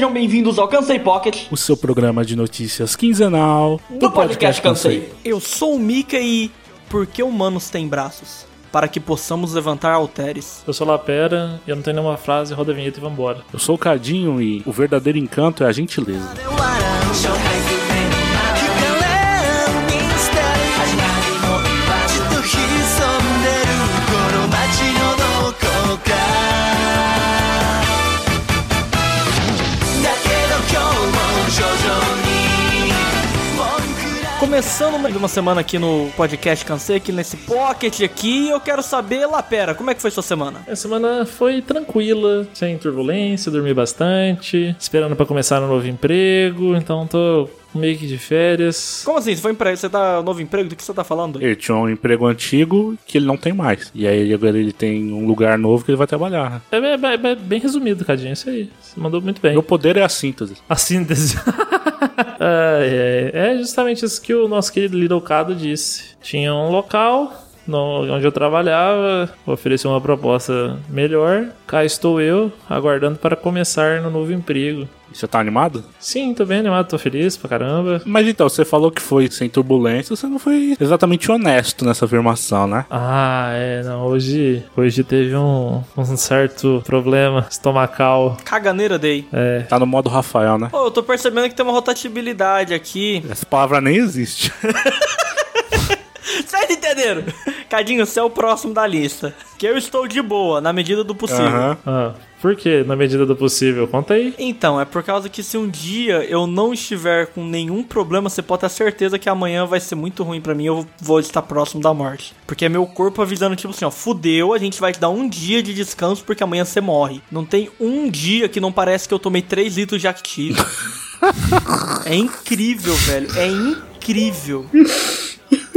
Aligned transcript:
sejam 0.00 0.14
bem-vindos 0.14 0.58
ao 0.58 0.66
Cansei 0.66 0.98
Pocket, 0.98 1.42
o 1.50 1.58
seu 1.58 1.76
programa 1.76 2.24
de 2.24 2.34
notícias 2.34 2.96
quinzenal 2.96 3.78
do 3.90 4.10
podcast 4.10 4.62
Cansei. 4.62 5.12
Eu 5.22 5.38
sou 5.40 5.74
o 5.74 5.78
Mika 5.78 6.18
e 6.18 6.50
por 6.88 7.06
que 7.06 7.22
humanos 7.22 7.68
têm 7.68 7.86
braços? 7.86 8.46
Para 8.72 8.88
que 8.88 8.98
possamos 8.98 9.52
levantar 9.52 9.92
halteres. 9.92 10.64
Eu 10.66 10.72
sou 10.72 10.86
Lapera 10.86 11.60
e 11.66 11.70
eu 11.70 11.76
não 11.76 11.82
tenho 11.82 11.96
nenhuma 11.96 12.16
frase, 12.16 12.54
roda 12.54 12.72
a 12.72 12.74
vinheta 12.74 12.98
e 12.98 13.02
vambora. 13.02 13.42
Eu 13.52 13.58
sou 13.58 13.74
o 13.74 13.78
Cadinho 13.78 14.40
e 14.40 14.62
o 14.64 14.72
verdadeiro 14.72 15.18
encanto 15.18 15.64
é 15.64 15.66
a 15.66 15.72
gentileza. 15.72 16.30
Começando 34.60 34.98
mais 34.98 35.16
uma 35.16 35.26
semana 35.26 35.62
aqui 35.62 35.78
no 35.78 36.10
podcast 36.14 36.66
Cansei, 36.66 36.96
aqui 36.96 37.10
nesse 37.10 37.34
pocket 37.34 38.02
aqui, 38.02 38.50
eu 38.50 38.60
quero 38.60 38.82
saber, 38.82 39.24
Lapera, 39.24 39.74
como 39.74 39.90
é 39.90 39.94
que 39.94 40.02
foi 40.02 40.10
sua 40.10 40.22
semana? 40.22 40.60
A 40.68 40.76
semana 40.76 41.24
foi 41.24 41.62
tranquila, 41.62 42.46
sem 42.52 42.76
turbulência, 42.76 43.50
dormi 43.50 43.72
bastante, 43.72 44.76
esperando 44.78 45.16
para 45.16 45.24
começar 45.24 45.62
um 45.62 45.66
novo 45.66 45.88
emprego, 45.88 46.76
então 46.76 47.06
tô 47.06 47.48
meio 47.74 47.96
que 47.98 48.06
de 48.06 48.18
férias. 48.18 49.02
Como 49.04 49.18
assim? 49.18 49.34
Você 49.34 49.42
foi 49.42 49.52
emprego? 49.52 49.76
Você 49.76 49.88
tá 49.88 50.22
novo 50.22 50.40
emprego? 50.40 50.68
Do 50.68 50.76
que 50.76 50.82
você 50.82 50.92
tá 50.92 51.04
falando? 51.04 51.42
Ele 51.42 51.56
tinha 51.56 51.76
um 51.76 51.88
emprego 51.88 52.26
antigo 52.26 52.96
que 53.06 53.18
ele 53.18 53.26
não 53.26 53.36
tem 53.36 53.52
mais. 53.52 53.90
E 53.94 54.06
aí 54.06 54.32
agora 54.32 54.58
ele 54.58 54.72
tem 54.72 55.12
um 55.12 55.26
lugar 55.26 55.58
novo 55.58 55.84
que 55.84 55.90
ele 55.90 55.98
vai 55.98 56.06
trabalhar. 56.06 56.62
É, 56.70 56.76
é, 56.76 56.94
é, 56.94 57.32
é 57.32 57.34
bem 57.34 57.60
resumido, 57.60 58.04
Cadinho, 58.04 58.32
isso 58.32 58.48
aí. 58.48 58.70
Você 58.80 58.98
mandou 58.98 59.20
muito 59.20 59.40
bem. 59.40 59.52
Meu 59.52 59.62
poder 59.62 59.96
é 59.96 60.02
a 60.02 60.08
síntese. 60.08 60.56
A 60.68 60.76
síntese. 60.76 61.36
é, 62.40 63.30
é, 63.32 63.58
justamente 63.58 64.04
isso 64.04 64.20
que 64.20 64.34
o 64.34 64.48
nosso 64.48 64.72
querido 64.72 64.98
Little 64.98 65.20
Cado 65.20 65.54
disse. 65.54 66.10
Tinha 66.22 66.54
um 66.54 66.70
local 66.70 67.49
no, 67.70 68.12
onde 68.12 68.26
eu 68.26 68.32
trabalhava, 68.32 69.32
ofereceu 69.46 69.90
uma 69.90 70.00
proposta 70.00 70.76
melhor. 70.88 71.46
Cá 71.66 71.84
estou 71.84 72.20
eu, 72.20 72.52
aguardando 72.68 73.18
para 73.18 73.36
começar 73.36 74.02
no 74.02 74.10
novo 74.10 74.32
emprego. 74.32 74.88
Você 75.12 75.26
tá 75.26 75.40
animado? 75.40 75.84
Sim, 75.98 76.32
tô 76.34 76.46
bem 76.46 76.60
animado, 76.60 76.88
tô 76.88 76.98
feliz 76.98 77.36
pra 77.36 77.48
caramba. 77.48 78.00
Mas 78.04 78.28
então, 78.28 78.48
você 78.48 78.64
falou 78.64 78.90
que 78.90 79.02
foi 79.02 79.28
sem 79.28 79.48
turbulência, 79.48 80.14
você 80.14 80.26
não 80.26 80.38
foi 80.38 80.76
exatamente 80.80 81.30
honesto 81.30 81.84
nessa 81.84 82.04
afirmação, 82.04 82.66
né? 82.66 82.84
Ah, 82.88 83.50
é, 83.52 83.82
não, 83.82 84.06
hoje, 84.06 84.62
hoje 84.76 85.02
teve 85.02 85.34
um, 85.34 85.82
um 85.96 86.16
certo 86.16 86.82
problema 86.86 87.46
estomacal. 87.50 88.36
Caganeira 88.44 88.98
dei. 88.98 89.26
É. 89.32 89.62
Tá 89.62 89.78
no 89.78 89.86
modo 89.86 90.08
Rafael, 90.08 90.58
né? 90.58 90.68
Pô, 90.70 90.86
eu 90.86 90.90
tô 90.90 91.02
percebendo 91.02 91.48
que 91.48 91.54
tem 91.54 91.64
uma 91.64 91.72
rotatividade 91.72 92.72
aqui. 92.72 93.24
Essa 93.28 93.44
palavra 93.44 93.80
nem 93.80 93.96
existe. 93.96 94.52
Vocês 96.46 96.70
entenderam? 96.70 97.24
Cadinho, 97.68 98.04
você 98.04 98.20
é 98.20 98.22
o 98.22 98.30
próximo 98.30 98.74
da 98.74 98.86
lista. 98.86 99.34
Que 99.58 99.66
eu 99.66 99.76
estou 99.76 100.06
de 100.08 100.20
boa, 100.20 100.60
na 100.60 100.72
medida 100.72 101.04
do 101.04 101.14
possível. 101.14 101.46
Aham. 101.46 101.78
Ah, 101.86 102.14
por 102.40 102.56
que 102.56 102.82
na 102.84 102.96
medida 102.96 103.26
do 103.26 103.36
possível? 103.36 103.86
Conta 103.86 104.14
aí. 104.14 104.34
Então, 104.38 104.80
é 104.80 104.84
por 104.84 105.02
causa 105.02 105.28
que 105.28 105.42
se 105.42 105.56
um 105.56 105.68
dia 105.68 106.24
eu 106.24 106.46
não 106.46 106.72
estiver 106.72 107.26
com 107.26 107.44
nenhum 107.44 107.82
problema, 107.82 108.28
você 108.28 108.42
pode 108.42 108.62
ter 108.62 108.70
certeza 108.70 109.18
que 109.18 109.28
amanhã 109.28 109.66
vai 109.66 109.78
ser 109.78 109.94
muito 109.94 110.22
ruim 110.22 110.40
pra 110.40 110.54
mim, 110.54 110.64
eu 110.64 110.86
vou 111.00 111.20
estar 111.20 111.42
próximo 111.42 111.82
da 111.82 111.92
morte. 111.92 112.34
Porque 112.46 112.64
é 112.64 112.68
meu 112.68 112.86
corpo 112.86 113.22
avisando, 113.22 113.56
tipo 113.56 113.72
assim, 113.72 113.84
ó, 113.84 113.90
fudeu, 113.90 114.52
a 114.52 114.58
gente 114.58 114.80
vai 114.80 114.92
te 114.92 115.00
dar 115.00 115.10
um 115.10 115.28
dia 115.28 115.62
de 115.62 115.74
descanso 115.74 116.24
porque 116.24 116.42
amanhã 116.42 116.64
você 116.64 116.80
morre. 116.80 117.20
Não 117.30 117.44
tem 117.44 117.70
um 117.78 118.10
dia 118.10 118.48
que 118.48 118.60
não 118.60 118.72
parece 118.72 119.06
que 119.06 119.14
eu 119.14 119.18
tomei 119.18 119.42
3 119.42 119.76
litros 119.76 120.00
de 120.00 120.08
Active. 120.08 120.58
é 122.06 122.14
incrível, 122.14 122.94
velho. 122.94 123.28
É 123.38 123.46
incrível. 123.46 124.66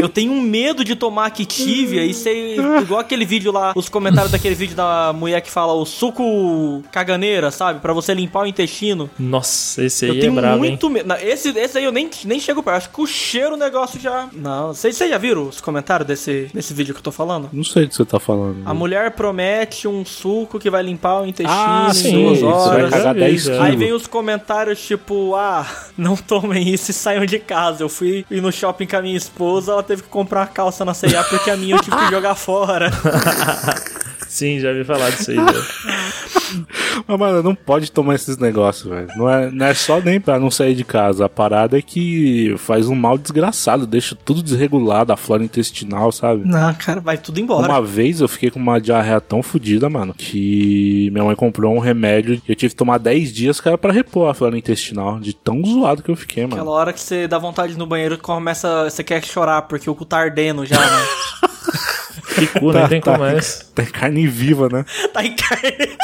Eu 0.03 0.09
tenho 0.09 0.33
um 0.33 0.41
medo 0.41 0.83
de 0.83 0.95
tomar 0.95 1.27
Activia 1.27 2.03
e 2.05 2.13
ser 2.13 2.57
igual 2.81 2.99
aquele 2.99 3.25
vídeo 3.25 3.51
lá, 3.51 3.71
os 3.75 3.87
comentários 3.87 4.31
daquele 4.31 4.53
vídeo 4.53 4.75
da 4.75 5.13
mulher 5.13 5.39
que 5.41 5.49
fala 5.49 5.71
o 5.73 5.85
suco 5.85 6.83
caganeira, 6.91 7.49
sabe? 7.51 7.79
Pra 7.79 7.93
você 7.93 8.13
limpar 8.13 8.41
o 8.43 8.45
intestino. 8.45 9.09
Nossa, 9.17 9.83
esse 9.83 10.05
aí 10.05 10.11
Eu 10.11 10.17
é 10.17 10.19
tenho 10.19 10.39
hein? 10.45 10.57
muito 10.57 10.89
medo. 10.89 11.13
Esse, 11.21 11.49
esse 11.57 11.77
aí 11.77 11.85
eu 11.85 11.91
nem, 11.91 12.09
nem 12.25 12.39
chego 12.39 12.61
perto. 12.61 12.73
Acho 12.77 12.89
que 12.89 13.01
o 13.01 13.07
cheiro 13.07 13.53
o 13.55 13.57
negócio 13.57 13.99
já. 13.99 14.27
Não, 14.33 14.73
vocês 14.73 14.95
vocês 14.97 15.09
já 15.09 15.17
viram 15.17 15.47
os 15.47 15.61
comentários 15.61 16.05
desse, 16.07 16.49
desse 16.53 16.73
vídeo 16.73 16.93
que 16.93 16.99
eu 16.99 17.03
tô 17.03 17.11
falando? 17.11 17.49
Não 17.53 17.63
sei 17.63 17.83
do 17.83 17.89
que 17.89 17.95
você 17.95 18.03
tá 18.05 18.19
falando. 18.19 18.57
A 18.65 18.73
mulher 18.73 19.11
promete 19.11 19.87
um 19.87 20.03
suco 20.03 20.59
que 20.59 20.69
vai 20.69 20.83
limpar 20.83 21.21
o 21.21 21.25
intestino 21.27 21.49
Ah, 21.57 21.87
em 21.89 21.93
sim, 21.93 22.11
duas 22.23 22.37
isso 22.39 22.45
vai 22.47 22.53
horas. 22.57 22.89
cagar 22.89 23.03
Já 23.05 23.13
vi, 23.13 23.19
10 23.19 23.43
já. 23.43 23.51
quilos. 23.53 23.65
Aí 23.67 23.75
vem 23.77 23.93
os 23.93 24.07
comentários 24.07 24.85
tipo, 24.85 25.35
ah, 25.35 25.65
não 25.97 26.15
tomem 26.17 26.67
isso 26.69 26.91
e 26.91 26.93
saiam 26.93 27.25
de 27.25 27.39
casa. 27.39 27.83
Eu 27.83 27.89
fui 27.89 28.25
ir 28.29 28.41
no 28.41 28.51
shopping 28.51 28.85
com 28.87 28.97
a 28.97 29.01
minha 29.01 29.17
esposa, 29.17 29.71
ela 29.71 29.83
teve 29.83 29.92
que 30.01 30.09
comprar 30.09 30.41
uma 30.41 30.47
calça 30.47 30.83
na 30.83 30.93
C&A 30.93 31.23
porque 31.23 31.49
a 31.49 31.57
minha 31.57 31.75
eu 31.75 31.79
tive 31.81 31.95
que 31.95 32.09
jogar 32.11 32.35
fora. 32.35 32.89
Sim, 34.33 34.59
já 34.59 34.73
vi 34.73 34.83
falar 34.83 35.11
disso 35.11 35.29
aí. 35.29 35.38
Mas, 37.07 37.19
mano, 37.19 37.44
não 37.44 37.55
pode 37.55 37.91
tomar 37.91 38.16
esses 38.16 38.38
negócios, 38.38 38.89
velho. 38.89 39.07
Não 39.16 39.29
é, 39.29 39.51
não 39.51 39.66
é 39.66 39.73
só 39.73 39.99
nem 39.99 40.19
pra 40.19 40.39
não 40.39 40.49
sair 40.49 40.73
de 40.75 40.83
casa. 40.83 41.25
A 41.25 41.29
parada 41.29 41.77
é 41.77 41.81
que 41.81 42.55
faz 42.57 42.88
um 42.88 42.95
mal 42.95 43.17
desgraçado, 43.17 43.85
deixa 43.85 44.16
tudo 44.16 44.41
desregulado, 44.41 45.11
a 45.13 45.17
flora 45.17 45.44
intestinal, 45.44 46.11
sabe? 46.11 46.47
Não, 46.47 46.73
cara, 46.73 46.99
vai 46.99 47.17
tudo 47.17 47.39
embora. 47.39 47.67
Uma 47.67 47.81
vez 47.81 48.21
eu 48.21 48.27
fiquei 48.27 48.49
com 48.49 48.59
uma 48.59 48.79
diarreia 48.81 49.21
tão 49.21 49.44
fodida, 49.44 49.88
mano, 49.88 50.16
que 50.16 51.09
minha 51.11 51.23
mãe 51.23 51.35
comprou 51.35 51.75
um 51.75 51.79
remédio 51.79 52.41
eu 52.47 52.55
tive 52.55 52.71
que 52.71 52.75
tomar 52.75 52.97
10 52.97 53.31
dias, 53.31 53.61
que 53.61 53.67
era 53.67 53.77
pra 53.77 53.91
repor 53.91 54.29
a 54.29 54.33
flora 54.33 54.57
intestinal, 54.57 55.19
de 55.19 55.33
tão 55.33 55.63
zoado 55.63 56.01
que 56.01 56.09
eu 56.09 56.15
fiquei, 56.15 56.44
mano. 56.44 56.55
Aquela 56.55 56.71
hora 56.71 56.94
que 56.94 57.00
você 57.00 57.27
dá 57.27 57.38
vontade 57.38 57.69
de 57.69 57.77
ir 57.77 57.79
no 57.79 57.85
banheiro 57.85 58.17
começa. 58.17 58.89
Você 58.89 59.03
quer 59.03 59.23
chorar 59.23 59.63
porque 59.63 59.89
o 59.89 59.95
cu 59.95 60.05
tá 60.05 60.17
ardendo 60.17 60.65
já, 60.65 60.79
né? 60.79 61.05
Que 62.33 62.47
cu, 62.47 62.71
nem 62.71 62.88
tem 62.88 63.01
como 63.01 63.23
é. 63.23 63.39
Tem 63.75 63.85
carne 63.85 64.27
viva, 64.27 64.69
né? 64.69 64.85
tá 65.13 65.23
em 65.23 65.35
carne. 65.35 65.97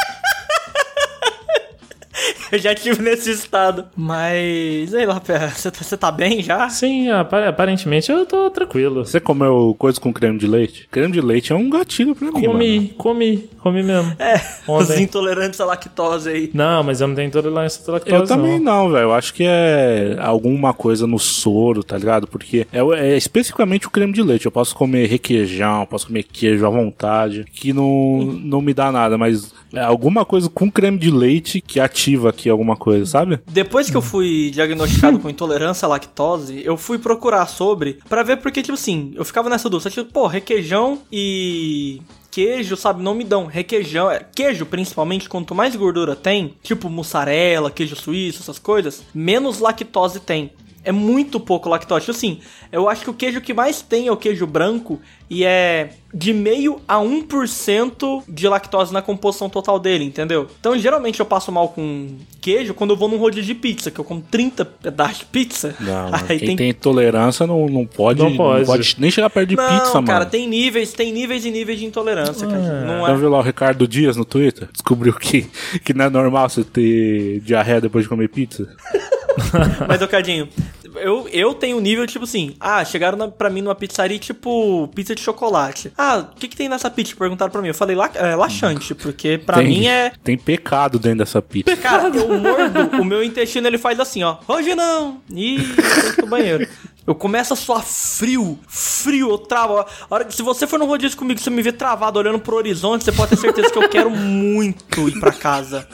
Eu 2.50 2.58
já 2.58 2.74
tive 2.74 3.02
nesse 3.02 3.30
estado. 3.30 3.84
Mas, 3.96 4.90
pera, 5.24 5.48
você 5.50 5.70
tá, 5.70 5.82
você 5.84 5.96
tá 5.96 6.10
bem 6.10 6.42
já? 6.42 6.68
Sim, 6.68 7.08
apa- 7.10 7.48
aparentemente 7.48 8.10
eu 8.10 8.26
tô 8.26 8.50
tranquilo. 8.50 9.04
Você 9.04 9.20
comeu 9.20 9.74
coisa 9.78 10.00
com 10.00 10.12
creme 10.12 10.38
de 10.38 10.46
leite? 10.46 10.88
Creme 10.90 11.12
de 11.12 11.20
leite 11.20 11.52
é 11.52 11.56
um 11.56 11.70
gatilho 11.70 12.14
pra 12.14 12.26
mim, 12.28 12.32
mano. 12.32 12.52
Comi, 12.52 12.94
comi, 12.98 13.48
comi 13.58 13.82
mesmo. 13.82 14.14
É, 14.18 14.34
os 14.70 14.90
Ontem. 14.90 15.02
intolerantes 15.04 15.60
à 15.60 15.64
lactose 15.64 16.28
aí. 16.28 16.50
Não, 16.52 16.82
mas 16.82 17.00
eu 17.00 17.08
não 17.08 17.14
tenho 17.14 17.28
intolerância 17.28 17.82
à 17.88 17.92
lactose, 17.92 18.14
Eu 18.14 18.26
também 18.26 18.58
não, 18.58 18.90
velho. 18.90 19.04
Eu 19.04 19.12
acho 19.14 19.32
que 19.34 19.44
é 19.46 20.16
alguma 20.20 20.72
coisa 20.74 21.06
no 21.06 21.18
soro, 21.18 21.82
tá 21.84 21.96
ligado? 21.96 22.26
Porque 22.26 22.66
é, 22.72 22.80
é 22.80 23.16
especificamente 23.16 23.86
o 23.86 23.90
creme 23.90 24.12
de 24.12 24.22
leite. 24.22 24.46
Eu 24.46 24.52
posso 24.52 24.74
comer 24.74 25.06
requeijão, 25.06 25.86
posso 25.86 26.06
comer 26.08 26.24
queijo 26.24 26.66
à 26.66 26.70
vontade, 26.70 27.44
que 27.52 27.72
não, 27.72 28.18
não 28.42 28.60
me 28.60 28.74
dá 28.74 28.90
nada, 28.90 29.16
mas 29.16 29.52
é 29.72 29.80
alguma 29.80 30.24
coisa 30.24 30.48
com 30.48 30.70
creme 30.70 30.98
de 30.98 31.10
leite 31.10 31.60
que 31.60 31.78
ativa 31.78 32.32
aqui 32.40 32.50
alguma 32.50 32.76
coisa, 32.76 33.04
sabe? 33.04 33.40
Depois 33.46 33.90
que 33.90 33.96
eu 33.96 34.02
fui 34.02 34.50
diagnosticado 34.50 35.18
com 35.18 35.28
intolerância 35.28 35.86
à 35.86 35.88
lactose, 35.88 36.62
eu 36.64 36.76
fui 36.76 36.98
procurar 36.98 37.46
sobre 37.46 37.98
pra 38.08 38.22
ver 38.22 38.38
porque, 38.38 38.62
tipo 38.62 38.74
assim, 38.74 39.12
eu 39.14 39.24
ficava 39.24 39.48
nessa 39.48 39.68
dúvida, 39.68 39.90
tipo, 39.90 40.12
pô, 40.12 40.26
requeijão 40.26 40.98
e 41.12 42.00
queijo, 42.30 42.76
sabe, 42.76 43.02
não 43.02 43.14
me 43.14 43.24
dão. 43.24 43.46
Requeijão, 43.46 44.10
é, 44.10 44.20
queijo 44.34 44.64
principalmente, 44.64 45.28
quanto 45.28 45.54
mais 45.54 45.74
gordura 45.74 46.14
tem, 46.14 46.54
tipo 46.62 46.88
mussarela, 46.88 47.70
queijo 47.70 47.96
suíço, 47.96 48.42
essas 48.42 48.58
coisas, 48.58 49.02
menos 49.12 49.58
lactose 49.58 50.20
tem. 50.20 50.52
É 50.84 50.92
muito 50.92 51.38
pouco 51.38 51.68
lactose. 51.68 52.06
Tipo 52.06 52.16
assim, 52.16 52.40
eu 52.72 52.88
acho 52.88 53.04
que 53.04 53.10
o 53.10 53.14
queijo 53.14 53.40
que 53.40 53.52
mais 53.52 53.82
tem 53.82 54.06
é 54.06 54.12
o 54.12 54.16
queijo 54.16 54.46
branco 54.46 55.00
e 55.28 55.44
é 55.44 55.90
de 56.12 56.32
meio 56.32 56.80
a 56.88 56.96
1% 56.96 58.24
de 58.28 58.48
lactose 58.48 58.92
na 58.92 59.00
composição 59.00 59.48
total 59.48 59.78
dele, 59.78 60.04
entendeu? 60.04 60.48
Então, 60.58 60.76
geralmente 60.76 61.20
eu 61.20 61.26
passo 61.26 61.52
mal 61.52 61.68
com 61.68 62.16
queijo 62.40 62.74
quando 62.74 62.90
eu 62.90 62.96
vou 62.96 63.08
num 63.08 63.16
rodízio 63.16 63.44
de 63.44 63.54
pizza, 63.54 63.90
que 63.92 64.00
eu 64.00 64.04
como 64.04 64.20
30 64.20 64.64
pedaços 64.64 65.18
de 65.18 65.26
pizza. 65.26 65.76
Não. 65.78 66.10
Aí 66.28 66.40
Quem 66.40 66.56
tem... 66.56 66.70
intolerância 66.70 67.46
não, 67.46 67.66
não 67.68 67.86
pode, 67.86 68.20
Não 68.20 68.36
pode. 68.36 68.96
nem 68.98 69.10
chegar 69.10 69.30
perto 69.30 69.50
de 69.50 69.56
Não, 69.56 69.68
pizza, 69.68 70.02
cara, 70.02 70.20
mano. 70.20 70.30
tem 70.30 70.48
níveis, 70.48 70.92
tem 70.92 71.12
níveis 71.12 71.44
e 71.44 71.50
níveis 71.50 71.78
de 71.78 71.84
intolerância, 71.84 72.46
cara. 72.46 72.84
Não 72.84 73.06
é... 73.06 73.16
viu 73.16 73.28
lá 73.28 73.38
o 73.38 73.42
Ricardo 73.42 73.86
Dias 73.86 74.16
no 74.16 74.24
Twitter? 74.24 74.68
Descobriu 74.72 75.12
que, 75.14 75.46
que 75.84 75.94
não 75.94 76.06
é 76.06 76.10
normal 76.10 76.48
você 76.48 76.64
ter 76.64 77.40
diarreia 77.40 77.80
depois 77.80 78.04
de 78.04 78.08
comer 78.08 78.28
pizza? 78.28 78.68
Mas, 79.88 80.02
ô 80.02 80.08
Cadinho, 80.08 80.48
eu, 80.96 81.28
eu 81.32 81.54
tenho 81.54 81.76
um 81.76 81.80
nível, 81.80 82.06
tipo 82.06 82.24
assim, 82.24 82.54
ah, 82.58 82.84
chegaram 82.84 83.16
na, 83.16 83.28
pra 83.28 83.50
mim 83.50 83.62
numa 83.62 83.74
pizzaria, 83.74 84.18
tipo, 84.18 84.88
pizza 84.94 85.14
de 85.14 85.20
chocolate. 85.20 85.92
Ah, 85.96 86.18
o 86.18 86.36
que 86.36 86.48
que 86.48 86.56
tem 86.56 86.68
nessa 86.68 86.90
pizza? 86.90 87.14
Perguntaram 87.16 87.50
pra 87.50 87.62
mim. 87.62 87.68
Eu 87.68 87.74
falei, 87.74 87.96
la, 87.96 88.10
é, 88.14 88.34
laxante, 88.34 88.94
porque 88.94 89.38
pra 89.38 89.58
tem, 89.58 89.66
mim 89.66 89.86
é... 89.86 90.12
Tem 90.22 90.36
pecado 90.36 90.98
dentro 90.98 91.18
dessa 91.18 91.40
pizza. 91.40 91.76
Cara, 91.76 92.08
eu 92.08 92.28
mordo, 92.38 93.00
o 93.00 93.04
meu 93.04 93.22
intestino 93.22 93.66
ele 93.66 93.78
faz 93.78 94.00
assim, 94.00 94.22
ó. 94.22 94.38
Hoje 94.48 94.74
não. 94.74 95.20
Ih, 95.30 95.58
eu 96.06 96.14
pro 96.14 96.26
banheiro. 96.26 96.66
Eu 97.06 97.14
começo 97.14 97.52
a 97.52 97.56
suar 97.56 97.82
frio, 97.82 98.58
frio, 98.68 99.30
eu 99.30 99.38
travo. 99.38 99.84
Hora 100.08 100.30
se 100.30 100.42
você 100.42 100.66
for 100.66 100.78
no 100.78 100.84
rodízio 100.84 101.18
comigo, 101.18 101.40
você 101.40 101.50
me 101.50 101.62
vê 101.62 101.72
travado 101.72 102.18
olhando 102.18 102.38
pro 102.38 102.56
horizonte, 102.56 103.04
você 103.04 103.10
pode 103.10 103.30
ter 103.30 103.36
certeza 103.36 103.70
que 103.70 103.78
eu 103.78 103.88
quero 103.88 104.10
muito 104.10 105.08
ir 105.08 105.18
pra 105.18 105.32
casa. 105.32 105.88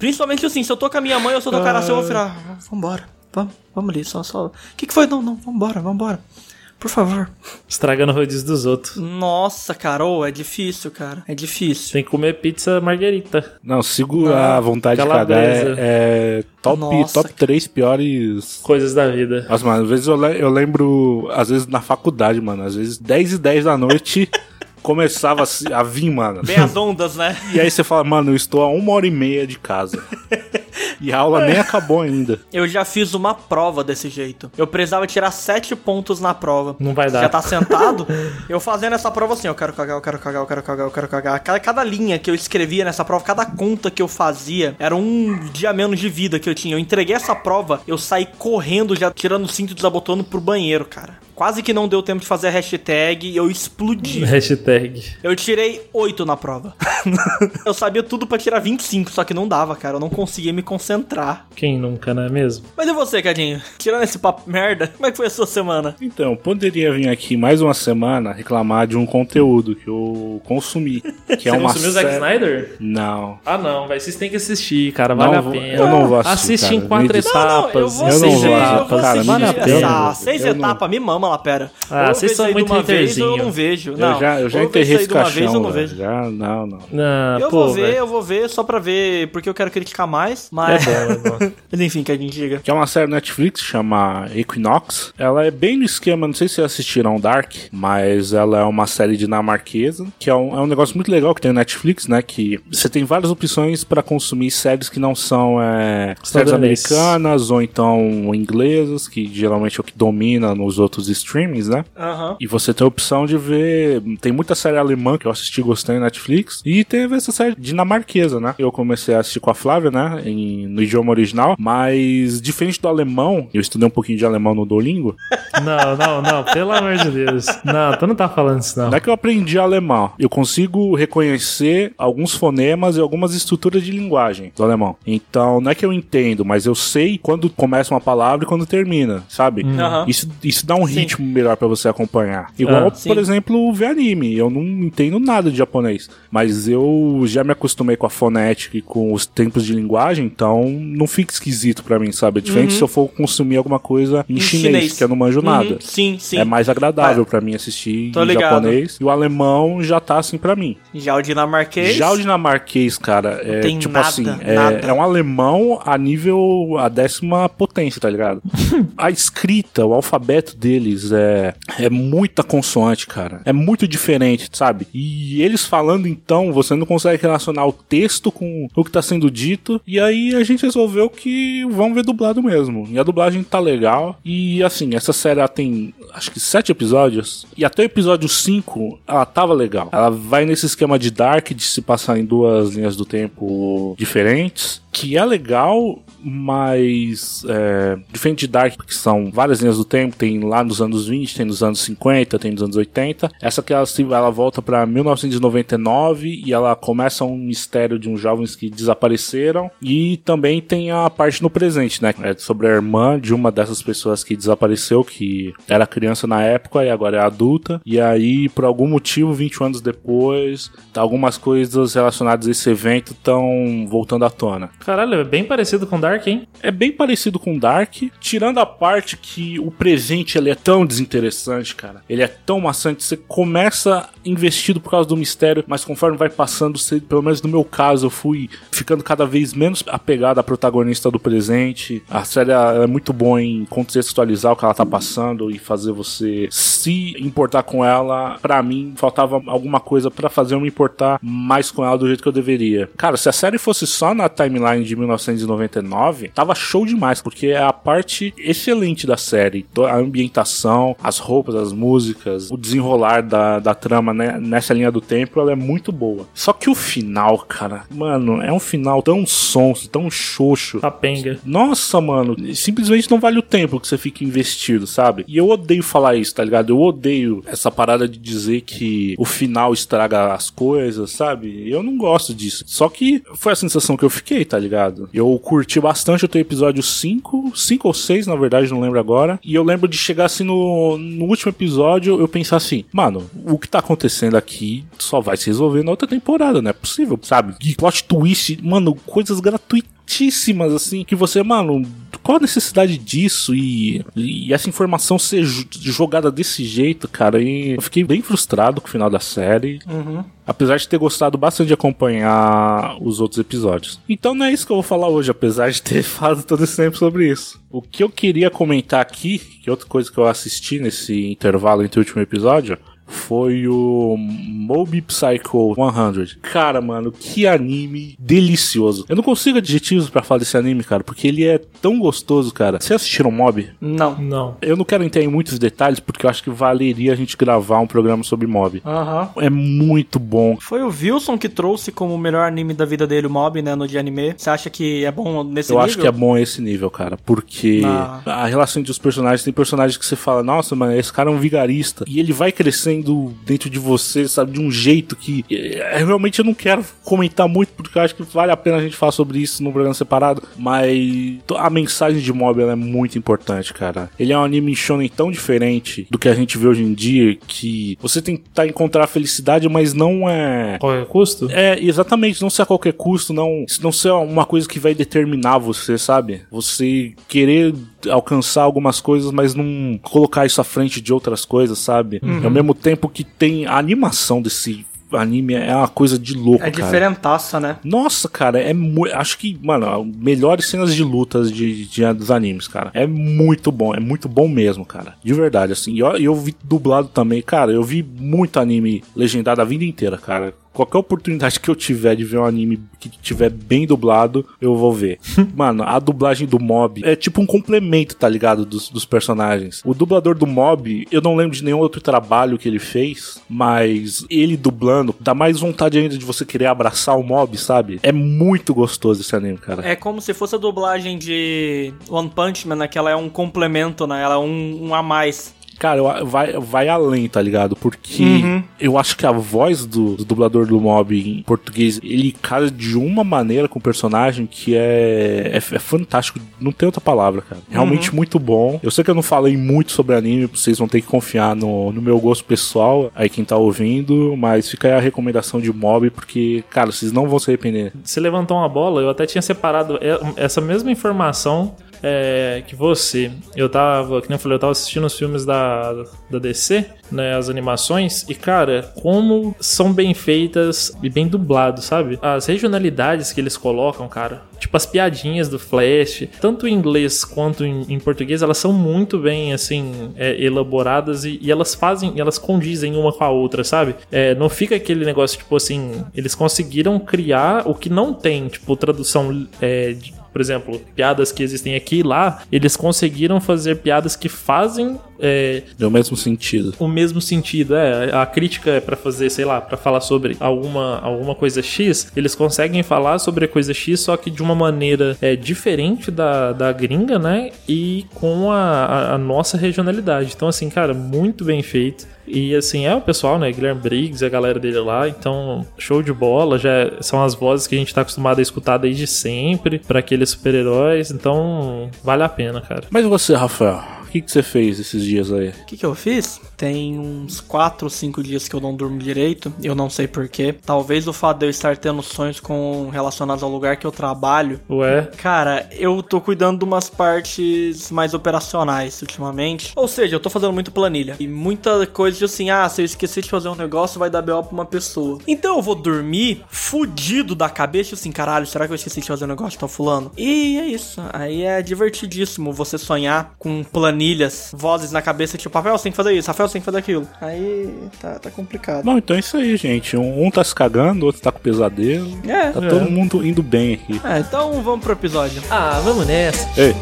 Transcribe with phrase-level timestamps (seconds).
[0.00, 1.80] Principalmente assim, se eu tô com a minha mãe ou se eu tô com a
[1.80, 2.36] eu vou virar.
[2.68, 3.04] Vambora.
[3.32, 4.46] Vamos, vamos ali, só, só.
[4.46, 5.06] O que, que foi?
[5.06, 6.18] Não, não, vambora, vambora.
[6.80, 7.30] Por favor.
[7.68, 8.96] Estragando o rodízio dos outros.
[8.96, 11.22] Nossa, cara, ô, é difícil, cara.
[11.28, 11.92] É difícil.
[11.92, 13.58] Tem que comer pizza marguerita.
[13.62, 15.74] Não, segurar a vontade de cagar calabresa.
[15.78, 18.60] é, é top, Nossa, top 3 piores.
[18.62, 19.46] Coisas da vida.
[19.46, 22.96] Nossa, mano, às vezes eu, le- eu lembro, às vezes na faculdade, mano, às vezes
[22.96, 24.30] 10 e 10 da noite
[24.82, 26.42] começava a, vir, mano.
[26.42, 27.36] Bem as ondas, né?
[27.52, 30.02] E aí você fala, mano, eu estou a uma hora e meia de casa.
[31.00, 32.38] E a aula nem acabou ainda.
[32.52, 34.50] Eu já fiz uma prova desse jeito.
[34.56, 36.76] Eu precisava tirar sete pontos na prova.
[36.78, 37.22] Não vai dar.
[37.22, 38.06] Já tá sentado?
[38.48, 40.90] eu fazendo essa prova assim, eu quero cagar, eu quero cagar, eu quero cagar, eu
[40.90, 41.40] quero cagar.
[41.40, 45.48] Cada, cada linha que eu escrevia nessa prova, cada conta que eu fazia, era um
[45.52, 46.74] dia menos de vida que eu tinha.
[46.74, 50.84] Eu entreguei essa prova, eu saí correndo, já tirando o cinto e desabotoando pro banheiro,
[50.84, 51.18] cara.
[51.40, 54.18] Quase que não deu tempo de fazer a hashtag e eu explodi.
[54.28, 55.02] Hashtag.
[55.22, 56.74] Eu tirei 8 na prova.
[57.64, 59.96] eu sabia tudo pra tirar 25, só que não dava, cara.
[59.96, 61.46] Eu não conseguia me concentrar.
[61.56, 62.66] Quem nunca, não é mesmo?
[62.76, 63.58] Mas e você, Cadinho?
[63.78, 65.96] Tirando esse papo merda, como é que foi a sua semana?
[65.98, 71.00] Então, poderia vir aqui mais uma semana reclamar de um conteúdo que eu consumi.
[71.00, 72.76] Que é Você uma consumiu o Zack Snyder?
[72.78, 73.38] Não.
[73.46, 73.98] Ah, não, vai.
[73.98, 75.14] Vocês têm que assistir, cara.
[75.14, 75.66] Não Vale a vou- pena.
[75.74, 76.74] eu não vou assistir, Assiste cara.
[76.74, 77.74] em quatro etapas.
[77.76, 79.26] eu vou Eu não assistir, vou eu assistir, vou cara, assistir.
[79.26, 80.10] vale a pena.
[80.10, 81.70] Essa seis não- etapas, me mama lá, pera.
[81.90, 83.44] Ah, Ou vocês são muito de uma vez, ou eu haterzinho.
[83.44, 83.96] não vejo.
[83.96, 84.12] Não.
[84.14, 85.88] eu já, eu já enterrei esse de uma vez, ou eu caixão, não velho.
[85.88, 85.96] vejo.
[86.00, 86.78] Já, não, não.
[86.98, 87.96] Ah, Eu pô, vou ver, velho.
[87.96, 90.86] eu vou ver só pra ver, porque eu quero criticar mais, mas...
[90.86, 91.16] É bom, é
[91.48, 91.52] bom.
[91.70, 92.58] Mas enfim, que a gente diga.
[92.58, 95.12] Que é uma série Netflix, chama Equinox.
[95.16, 98.86] Ela é bem no esquema, não sei se vocês assistiram Dark, mas ela é uma
[98.86, 102.22] série dinamarquesa, que é um, é um negócio muito legal que tem no Netflix, né?
[102.22, 107.60] Que você tem várias opções pra consumir séries que não são é, séries americanas ou
[107.62, 111.84] então inglesas, que geralmente é o que domina nos outros streamings, né?
[111.96, 112.36] Aham.
[112.40, 114.02] E você tem a opção de ver.
[114.20, 116.62] Tem muita série alemã que eu assisti e gostei na Netflix.
[116.64, 118.54] E teve essa série dinamarquesa, né?
[118.58, 120.22] Eu comecei a assistir com a Flávia, né?
[120.24, 121.56] Em, no idioma original.
[121.58, 125.16] Mas, diferente do alemão, eu estudei um pouquinho de alemão no Duolingo.
[125.62, 126.44] Não, não, não.
[126.44, 127.46] Pelo amor de Deus.
[127.64, 128.88] Não, tu não tá falando isso, não.
[128.88, 130.12] Não é que eu aprendi alemão.
[130.18, 134.96] Eu consigo reconhecer alguns fonemas e algumas estruturas de linguagem do alemão.
[135.06, 138.64] Então, não é que eu entendo, mas eu sei quando começa uma palavra e quando
[138.64, 139.62] termina, sabe?
[139.64, 140.04] Aham.
[140.08, 140.94] Isso, isso dá um Sim.
[141.00, 142.52] Ritmo melhor pra você acompanhar.
[142.58, 144.36] Igual, Ah, por exemplo, ver anime.
[144.36, 148.82] Eu não entendo nada de japonês, mas eu já me acostumei com a fonética e
[148.82, 152.38] com os tempos de linguagem, então não fica esquisito pra mim, sabe?
[152.40, 154.92] É diferente se eu for consumir alguma coisa em, Em chinês, chinês.
[154.98, 155.78] que eu não manjo Uhum, nada.
[155.80, 156.38] Sim, sim.
[156.38, 158.40] É mais agradável pra mim assistir em ligado.
[158.40, 158.98] japonês.
[159.00, 160.76] E o alemão já tá assim pra mim.
[160.94, 161.94] Já o dinamarquês...
[161.96, 164.76] Já o dinamarquês, cara, é tem tipo nada, assim, é, nada.
[164.86, 168.42] é um alemão a nível a décima potência, tá ligado?
[168.96, 170.56] a escrita, o alfabeto
[170.90, 173.40] deles é é muita consoante, cara.
[173.44, 174.86] É muito diferente, sabe?
[174.92, 179.30] E eles falando então, você não consegue relacionar o texto com o que tá sendo
[179.30, 179.80] dito.
[179.86, 182.86] E aí a gente resolveu que vamos ver dublado mesmo.
[182.90, 184.18] E a dublagem tá legal.
[184.24, 187.46] E assim, essa série tem acho que sete episódios.
[187.56, 189.88] E até o episódio 5 ela tava legal.
[189.92, 194.82] Ela vai nesse esquema de Dark, de se passar em duas linhas do tempo diferentes.
[194.92, 200.40] Que é legal, mas é, diferente de Dark, que são várias linhas do tempo, tem
[200.40, 203.30] lá nos anos 20, tem nos anos 50, tem nos anos 80.
[203.40, 208.56] Essa que ela, ela volta pra 1999 e ela começa um mistério de uns jovens
[208.56, 209.70] que desapareceram.
[209.82, 212.14] E também tem a parte no presente, né?
[212.22, 216.84] É sobre a irmã de uma dessas pessoas que desapareceu, que era criança na época
[216.84, 217.80] e agora é adulta.
[217.84, 223.86] E aí, por algum motivo, 20 anos depois, algumas coisas relacionadas a esse evento estão
[223.88, 224.70] voltando à tona.
[224.80, 226.48] Caralho, é bem parecido com Dark, hein?
[226.62, 231.74] É bem parecido com Dark, tirando a parte que o presente ele é tão desinteressante,
[231.74, 232.02] cara.
[232.08, 236.78] Ele é tão maçante, você começa investido por causa do mistério, mas conforme vai passando,
[237.08, 241.18] pelo menos no meu caso, eu fui ficando cada vez menos apegado à protagonista do
[241.18, 242.02] presente.
[242.08, 246.48] A série é muito boa em contextualizar o que ela tá passando e fazer você
[246.50, 248.38] se importar com ela.
[248.40, 252.22] Pra mim, faltava alguma coisa pra fazer eu me importar mais com ela do jeito
[252.22, 252.90] que eu deveria.
[252.96, 257.62] Cara, se a série fosse só na timeline de 1999, tava show demais, porque é
[257.62, 259.66] a parte excelente da série.
[259.88, 265.00] A ambientação, as roupas, as músicas, o desenrolar da, da trama né, nessa linha do
[265.00, 266.26] tempo, ela é muito boa.
[266.34, 270.80] Só que o final, cara, mano, é um final tão sonso, tão xoxo.
[270.80, 271.38] Capenga.
[271.44, 275.24] Nossa, mano, simplesmente não vale o tempo que você fica investido, sabe?
[275.26, 276.70] E eu odeio falar isso, tá ligado?
[276.70, 281.68] Eu odeio essa parada de dizer que o final estraga as coisas, sabe?
[281.68, 282.64] Eu não gosto disso.
[282.66, 285.08] Só que foi a sensação que eu fiquei, tá ligado?
[285.12, 289.38] Eu curti bastante o teu episódio 5, 5 ou 6, na verdade, não lembro agora.
[289.44, 293.58] E eu lembro de chegar assim no, no último episódio, eu pensar assim, mano, o
[293.58, 293.99] que tá acontecendo
[294.36, 297.54] aqui só vai se resolver na outra temporada, não é possível, sabe?
[297.58, 301.84] De plot twist, mano, coisas gratuitíssimas, assim, que você, mano,
[302.22, 307.42] qual a necessidade disso e, e essa informação ser jogada desse jeito, cara?
[307.42, 309.80] E eu fiquei bem frustrado com o final da série.
[310.46, 314.00] Apesar de ter gostado bastante de acompanhar os outros episódios.
[314.08, 316.76] Então não é isso que eu vou falar hoje, apesar de ter falado todo esse
[316.76, 317.60] tempo sobre isso.
[317.70, 321.84] O que eu queria comentar aqui, que é outra coisa que eu assisti nesse intervalo
[321.84, 322.76] entre o último episódio,
[323.10, 326.38] foi o Moby Psycho 100.
[326.42, 329.04] Cara, mano, que anime delicioso.
[329.08, 332.78] Eu não consigo adjetivos pra falar desse anime, cara, porque ele é tão gostoso, cara.
[332.80, 333.68] Vocês assistiram Mob?
[333.80, 334.16] Não.
[334.18, 334.56] Não.
[334.62, 337.80] Eu não quero entrar em muitos detalhes, porque eu acho que valeria a gente gravar
[337.80, 338.80] um programa sobre Mob.
[338.84, 339.28] Aham.
[339.38, 340.56] É muito bom.
[340.60, 343.74] Foi o Wilson que trouxe como o melhor anime da vida dele o Mob, né,
[343.74, 344.34] no de anime.
[344.36, 345.84] Você acha que é bom nesse eu nível?
[345.86, 348.20] acho que é bom esse nível, cara, porque Ah.
[348.24, 351.32] a relação entre os personagens, tem personagens que você fala, nossa, mano, esse cara é
[351.32, 352.99] um vigarista, e ele vai crescendo
[353.44, 357.72] dentro de você, sabe, de um jeito que é, realmente eu não quero comentar muito,
[357.72, 360.42] porque eu acho que vale a pena a gente falar sobre isso num programa separado,
[360.56, 364.10] mas a mensagem de Mob é muito importante, cara.
[364.18, 367.36] Ele é um anime shonen tão diferente do que a gente vê hoje em dia,
[367.46, 371.48] que você tentar encontrar a felicidade, mas não é Qual é custo?
[371.50, 375.58] é, exatamente, não ser a qualquer custo, não, não ser uma coisa que vai determinar
[375.58, 376.42] você, sabe?
[376.50, 377.74] Você querer
[378.08, 382.20] alcançar algumas coisas, mas não colocar isso à frente de outras coisas, sabe?
[382.22, 382.44] Uhum.
[382.44, 386.70] Ao mesmo tempo que tem a animação desse anime é uma coisa de louco, É
[386.70, 386.84] cara.
[386.84, 387.78] diferentaça, né?
[387.82, 389.12] Nossa, cara, é muito.
[389.12, 392.92] Acho que, mano, melhores cenas de lutas de, de- dos animes, cara.
[392.94, 395.14] É muito bom, é muito bom mesmo, cara.
[395.24, 395.94] De verdade, assim.
[395.94, 397.72] E eu, eu vi dublado também, cara.
[397.72, 400.54] Eu vi muito anime legendado a vida inteira, cara.
[400.72, 404.92] Qualquer oportunidade que eu tiver de ver um anime que tiver bem dublado, eu vou
[404.92, 405.18] ver.
[405.54, 408.64] Mano, a dublagem do Mob é tipo um complemento, tá ligado?
[408.64, 409.82] Dos, dos personagens.
[409.84, 414.24] O dublador do Mob, eu não lembro de nenhum outro trabalho que ele fez, mas
[414.30, 417.98] ele dublando dá mais vontade ainda de você querer abraçar o Mob, sabe?
[418.02, 419.86] É muito gostoso esse anime, cara.
[419.86, 422.88] É como se fosse a dublagem de One Punch Man, né?
[422.88, 424.22] Que ela é um complemento, né?
[424.22, 425.54] Ela é um, um a mais.
[425.80, 427.74] Cara, vai, vai além, tá ligado?
[427.74, 428.62] Porque Uhum.
[428.78, 432.96] eu acho que a voz do, do dublador do Mob em português, ele casa de
[432.98, 436.38] uma maneira com o personagem que é, é, é fantástico.
[436.60, 437.62] Não tem outra palavra, cara.
[437.70, 438.78] Realmente muito bom.
[438.82, 441.90] Eu sei que eu não falei muito sobre anime, vocês vão ter que confiar no,
[441.92, 446.10] no meu gosto pessoal, aí quem tá ouvindo, mas fica aí a recomendação de Mob,
[446.10, 447.92] porque, cara, vocês não vão se arrepender.
[448.04, 453.30] Você levantou uma bola, eu até tinha separado e- essa mesma informação é, que você.
[453.56, 455.92] Eu tava, que nem eu falei, eu tava assistindo os filmes da,
[456.30, 462.18] da DC, né, as animações, e cara, como são bem feitas e bem dublados, sabe?
[462.22, 467.64] As regionalidades que eles colocam, cara, tipo as piadinhas do Flash, tanto em inglês quanto
[467.64, 472.38] em, em português, elas são muito bem, assim, é, elaboradas e, e elas fazem, elas
[472.38, 473.94] condizem uma com a outra, sabe?
[474.10, 478.76] É, não fica aquele negócio, tipo assim, eles conseguiram criar o que não tem, tipo,
[478.76, 479.96] tradução é,
[480.32, 485.62] por exemplo, piadas que existem aqui e lá, eles conseguiram fazer piadas que fazem é,
[485.78, 486.74] No mesmo sentido.
[486.78, 487.74] o mesmo sentido.
[487.74, 492.10] É, a crítica é pra fazer, sei lá, pra falar sobre alguma, alguma coisa X,
[492.16, 496.52] eles conseguem falar sobre a coisa X, só que de uma maneira é, diferente da,
[496.52, 497.50] da gringa, né?
[497.68, 500.32] E com a, a, a nossa regionalidade.
[500.34, 502.06] Então, assim, cara, muito bem feito.
[502.26, 503.50] E assim, é o pessoal, né?
[503.50, 507.74] Guilherme Briggs a galera dele lá, então show de bola, já são as vozes que
[507.74, 512.60] a gente tá acostumado a escutar desde sempre pra aqueles super-heróis, então vale a pena,
[512.60, 512.84] cara.
[512.88, 515.48] Mas você, Rafael, o que, que você fez esses dias aí?
[515.48, 516.40] O que, que eu fiz?
[516.56, 519.52] Tem uns 4 ou 5 dias que eu não durmo direito.
[519.62, 520.54] Eu não sei porquê.
[520.64, 524.60] Talvez o fato de eu estar tendo sonhos com relacionados ao lugar que eu trabalho.
[524.68, 529.72] Ué, Cara, eu tô cuidando de umas partes mais operacionais ultimamente.
[529.76, 531.16] Ou seja, eu tô fazendo muito planilha.
[531.18, 534.22] E muita coisa de assim, ah, se eu esquecer de fazer um negócio, vai dar
[534.22, 535.18] BO pra uma pessoa.
[535.26, 539.24] Então eu vou dormir fudido da cabeça, assim, caralho, será que eu esqueci de fazer
[539.24, 540.10] um negócio tal fulano?
[540.16, 541.00] E é isso.
[541.12, 543.62] Aí é divertidíssimo você sonhar com
[544.00, 546.64] planilhas, vozes na cabeça, tipo, Rafael, você tem que fazer isso, Rafael, você tem que
[546.64, 547.06] fazer aquilo.
[547.20, 548.84] Aí tá, tá complicado.
[548.84, 549.96] Bom, então é isso aí, gente.
[549.96, 552.18] Um, um tá se cagando, o outro tá com pesadelo.
[552.26, 552.50] É.
[552.50, 554.00] Tá todo mundo indo bem aqui.
[554.02, 555.42] É, então vamos pro episódio.
[555.50, 556.48] ah, vamos nessa.
[556.58, 556.74] Ei,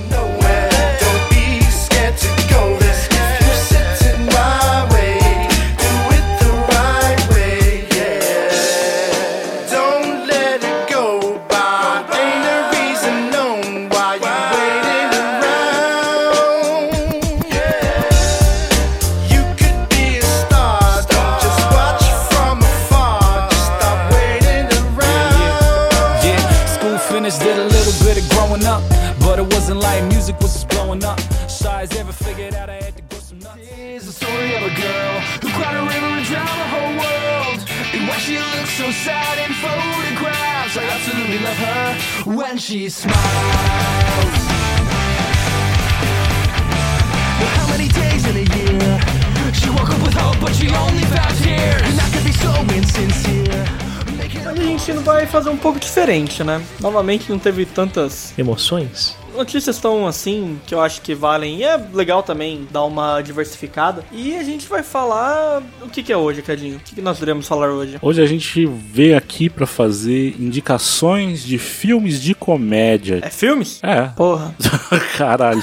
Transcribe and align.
she 42.68 42.90
smiles. 42.90 43.16
Well, 47.40 47.52
how 47.56 47.66
many 47.70 47.88
days 47.88 48.26
in 48.26 48.36
a 48.36 48.46
year? 48.56 49.00
She 49.54 49.70
woke 49.70 49.88
up 49.88 50.02
with 50.02 50.12
hope, 50.12 50.38
but 50.38 50.54
she 50.54 50.68
only 50.68 51.02
found 51.04 51.34
tears. 51.38 51.80
And 51.88 51.98
that 51.98 52.12
could 52.12 52.24
be 52.24 52.32
so 52.32 52.52
insincere. 52.76 53.64
A 54.46 54.54
gente 54.54 54.92
vai 55.02 55.26
fazer 55.26 55.48
um 55.48 55.56
pouco 55.56 55.78
diferente, 55.80 56.44
né? 56.44 56.62
Novamente 56.80 57.30
não 57.30 57.38
teve 57.38 57.64
tantas 57.64 58.34
Emoções? 58.36 59.16
Notícias 59.38 59.78
tão 59.78 60.06
assim 60.06 60.60
que 60.66 60.74
eu 60.74 60.80
acho 60.80 61.00
que 61.00 61.14
valem. 61.14 61.58
E 61.58 61.64
é 61.64 61.76
legal 61.94 62.22
também 62.22 62.66
dar 62.70 62.84
uma 62.84 63.22
diversificada. 63.22 64.04
E 64.12 64.36
a 64.36 64.42
gente 64.42 64.68
vai 64.68 64.82
falar. 64.82 65.62
O 65.80 65.88
que, 65.88 66.02
que 66.02 66.12
é 66.12 66.16
hoje, 66.16 66.42
Cadinho? 66.42 66.76
O 66.76 66.80
que, 66.80 66.96
que 66.96 67.00
nós 67.00 67.20
iremos 67.22 67.46
falar 67.46 67.70
hoje? 67.70 67.98
Hoje 68.02 68.20
a 68.20 68.26
gente 68.26 68.66
veio 68.66 69.16
aqui 69.16 69.48
pra 69.48 69.66
fazer 69.66 70.34
indicações 70.38 71.42
de 71.44 71.56
filmes 71.56 72.20
de 72.20 72.34
comédia. 72.34 73.20
É 73.22 73.30
filmes? 73.30 73.80
É. 73.82 74.02
Porra, 74.16 74.54
Caralho. 75.16 75.62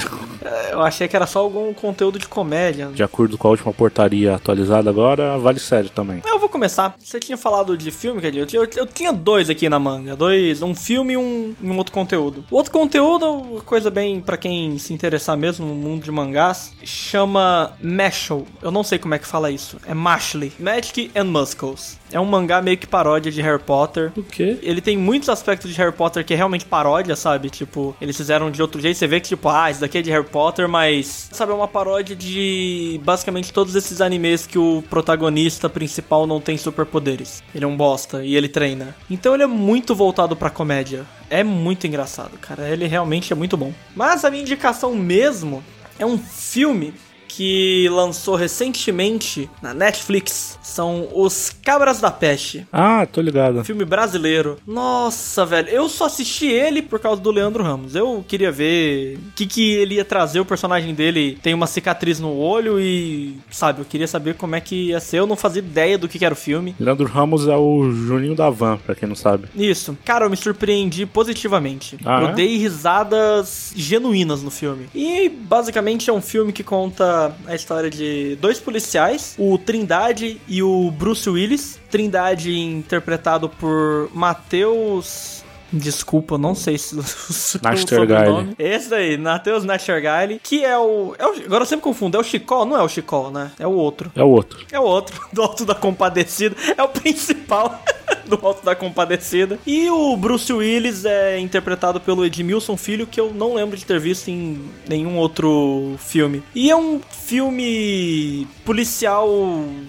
eu 0.72 0.80
achei 0.80 1.06
que 1.06 1.14
era 1.14 1.26
só 1.26 1.40
algum 1.40 1.72
conteúdo 1.74 2.18
de 2.18 2.26
comédia. 2.26 2.88
De 2.94 3.02
acordo 3.02 3.36
com 3.36 3.46
a 3.48 3.50
última 3.50 3.72
portaria 3.72 4.34
atualizada 4.34 4.88
agora, 4.88 5.36
vale 5.38 5.60
sério 5.60 5.90
também. 5.90 6.22
Eu 6.26 6.35
vou 6.46 6.48
começar. 6.48 6.94
Você 6.98 7.18
tinha 7.18 7.36
falado 7.36 7.76
de 7.76 7.90
filme, 7.90 8.20
Cadinho? 8.22 8.42
Eu 8.42 8.46
tinha, 8.46 8.68
eu 8.76 8.86
tinha 8.86 9.12
dois 9.12 9.50
aqui 9.50 9.68
na 9.68 9.78
manga. 9.78 10.16
Dois, 10.16 10.62
um 10.62 10.74
filme 10.74 11.14
e 11.14 11.16
um, 11.16 11.54
um 11.62 11.76
outro 11.76 11.92
conteúdo. 11.92 12.44
O 12.50 12.56
outro 12.56 12.72
conteúdo, 12.72 13.62
coisa 13.64 13.90
bem 13.90 14.20
pra 14.20 14.36
quem 14.36 14.78
se 14.78 14.92
interessar 14.92 15.36
mesmo 15.36 15.66
no 15.66 15.74
mundo 15.74 16.04
de 16.04 16.10
mangás, 16.10 16.72
chama 16.84 17.72
Mashal. 17.82 18.46
Eu 18.62 18.70
não 18.70 18.84
sei 18.84 18.98
como 18.98 19.14
é 19.14 19.18
que 19.18 19.26
fala 19.26 19.50
isso. 19.50 19.78
É 19.86 19.92
Mashley. 19.92 20.52
Magic 20.58 21.10
and 21.16 21.24
Muscles. 21.24 21.98
É 22.12 22.20
um 22.20 22.24
mangá 22.24 22.62
meio 22.62 22.78
que 22.78 22.86
paródia 22.86 23.32
de 23.32 23.42
Harry 23.42 23.62
Potter. 23.62 24.12
O 24.16 24.22
quê? 24.22 24.58
Ele 24.62 24.80
tem 24.80 24.96
muitos 24.96 25.28
aspectos 25.28 25.70
de 25.70 25.76
Harry 25.78 25.92
Potter 25.92 26.24
que 26.24 26.32
é 26.32 26.36
realmente 26.36 26.64
paródia, 26.64 27.16
sabe? 27.16 27.50
Tipo, 27.50 27.96
eles 28.00 28.16
fizeram 28.16 28.50
de 28.50 28.62
outro 28.62 28.80
jeito. 28.80 28.96
Você 28.96 29.06
vê 29.08 29.18
que, 29.18 29.28
tipo, 29.28 29.48
ah, 29.48 29.70
isso 29.70 29.80
daqui 29.80 29.98
é 29.98 30.02
de 30.02 30.10
Harry 30.10 30.26
Potter, 30.26 30.68
mas. 30.68 31.28
Sabe, 31.32 31.50
é 31.50 31.54
uma 31.54 31.66
paródia 31.66 32.14
de 32.14 33.00
basicamente 33.04 33.52
todos 33.52 33.74
esses 33.74 34.00
animes 34.00 34.46
que 34.46 34.58
o 34.58 34.82
protagonista 34.88 35.68
principal 35.68 36.26
não 36.26 36.35
tem 36.40 36.56
superpoderes. 36.56 37.42
Ele 37.54 37.64
é 37.64 37.68
um 37.68 37.76
bosta 37.76 38.24
e 38.24 38.36
ele 38.36 38.48
treina. 38.48 38.94
Então 39.10 39.34
ele 39.34 39.42
é 39.42 39.46
muito 39.46 39.94
voltado 39.94 40.36
pra 40.36 40.50
comédia. 40.50 41.04
É 41.28 41.42
muito 41.42 41.86
engraçado, 41.86 42.38
cara. 42.38 42.68
Ele 42.68 42.86
realmente 42.86 43.32
é 43.32 43.36
muito 43.36 43.56
bom. 43.56 43.72
Mas 43.94 44.24
a 44.24 44.30
minha 44.30 44.42
indicação 44.42 44.94
mesmo 44.94 45.62
é 45.98 46.06
um 46.06 46.18
filme 46.18 46.94
que 47.36 47.86
lançou 47.90 48.34
recentemente 48.34 49.50
na 49.60 49.74
Netflix. 49.74 50.58
São 50.62 51.08
Os 51.14 51.54
Cabras 51.62 52.00
da 52.00 52.10
Peste. 52.10 52.66
Ah, 52.72 53.06
tô 53.06 53.20
ligado. 53.20 53.62
Filme 53.62 53.84
brasileiro. 53.84 54.56
Nossa, 54.66 55.44
velho. 55.44 55.68
Eu 55.68 55.88
só 55.88 56.06
assisti 56.06 56.46
ele 56.46 56.80
por 56.80 56.98
causa 56.98 57.20
do 57.20 57.30
Leandro 57.30 57.62
Ramos. 57.62 57.94
Eu 57.94 58.24
queria 58.26 58.50
ver 58.50 59.18
o 59.18 59.32
que, 59.34 59.46
que 59.46 59.72
ele 59.74 59.96
ia 59.96 60.04
trazer. 60.04 60.40
O 60.40 60.46
personagem 60.46 60.94
dele 60.94 61.38
tem 61.42 61.52
uma 61.52 61.66
cicatriz 61.66 62.18
no 62.18 62.34
olho 62.34 62.80
e, 62.80 63.36
sabe, 63.50 63.80
eu 63.80 63.84
queria 63.84 64.08
saber 64.08 64.34
como 64.34 64.56
é 64.56 64.60
que 64.60 64.88
ia 64.88 65.00
ser. 65.00 65.18
Eu 65.18 65.26
não 65.26 65.36
fazia 65.36 65.60
ideia 65.60 65.98
do 65.98 66.08
que, 66.08 66.18
que 66.18 66.24
era 66.24 66.34
o 66.34 66.36
filme. 66.36 66.74
Leandro 66.80 67.06
Ramos 67.06 67.46
é 67.46 67.56
o 67.56 67.90
Juninho 67.92 68.34
da 68.34 68.48
Van, 68.48 68.78
pra 68.78 68.94
quem 68.94 69.08
não 69.08 69.16
sabe. 69.16 69.48
Isso. 69.54 69.96
Cara, 70.04 70.24
eu 70.24 70.30
me 70.30 70.36
surpreendi 70.36 71.04
positivamente. 71.04 71.98
Ah, 72.04 72.22
eu 72.22 72.28
é? 72.28 72.32
dei 72.32 72.56
risadas 72.56 73.72
genuínas 73.76 74.42
no 74.42 74.50
filme. 74.50 74.88
E 74.94 75.28
basicamente 75.28 76.08
é 76.08 76.12
um 76.12 76.22
filme 76.22 76.52
que 76.52 76.64
conta 76.64 77.25
a 77.46 77.54
história 77.54 77.90
de 77.90 78.36
dois 78.40 78.60
policiais, 78.60 79.34
o 79.38 79.58
Trindade 79.58 80.40
e 80.48 80.62
o 80.62 80.90
Bruce 80.90 81.28
Willis. 81.28 81.80
Trindade 81.90 82.58
interpretado 82.58 83.48
por 83.48 84.10
Matheus. 84.12 85.44
Desculpa, 85.72 86.38
não 86.38 86.54
sei 86.54 86.78
se 86.78 86.94
o 86.98 87.02
sobrenome. 87.02 88.54
Esse 88.58 88.88
daí, 88.88 89.18
Matheus 89.18 89.64
Nastergaile, 89.64 90.40
que 90.42 90.64
é 90.64 90.78
o, 90.78 91.14
é 91.18 91.26
o. 91.26 91.32
Agora 91.44 91.62
eu 91.62 91.66
sempre 91.66 91.82
confundo, 91.82 92.16
é 92.16 92.20
o 92.20 92.24
Chicó? 92.24 92.64
Não 92.64 92.76
é 92.76 92.82
o 92.82 92.88
Chicó, 92.88 93.30
né? 93.30 93.50
É 93.58 93.66
o 93.66 93.72
outro. 93.72 94.10
É 94.14 94.22
o 94.22 94.28
outro. 94.28 94.64
É 94.70 94.78
o 94.78 94.84
outro, 94.84 95.20
do 95.32 95.42
Alto 95.42 95.64
da 95.64 95.74
Compadecida. 95.74 96.54
É 96.76 96.82
o 96.82 96.88
principal 96.88 97.82
do 98.28 98.38
Alto 98.42 98.64
da 98.64 98.74
Compadecida. 98.74 99.58
E 99.66 99.88
o 99.90 100.16
Bruce 100.16 100.52
Willis 100.52 101.04
é 101.04 101.38
interpretado 101.38 102.00
pelo 102.00 102.24
Edmilson 102.24 102.76
Filho, 102.76 103.06
que 103.06 103.20
eu 103.20 103.32
não 103.32 103.54
lembro 103.54 103.76
de 103.76 103.84
ter 103.84 103.98
visto 104.00 104.28
em 104.28 104.60
nenhum 104.88 105.16
outro 105.16 105.96
filme. 105.98 106.42
E 106.54 106.70
é 106.70 106.76
um 106.76 107.00
filme 107.00 108.46
policial, 108.64 109.28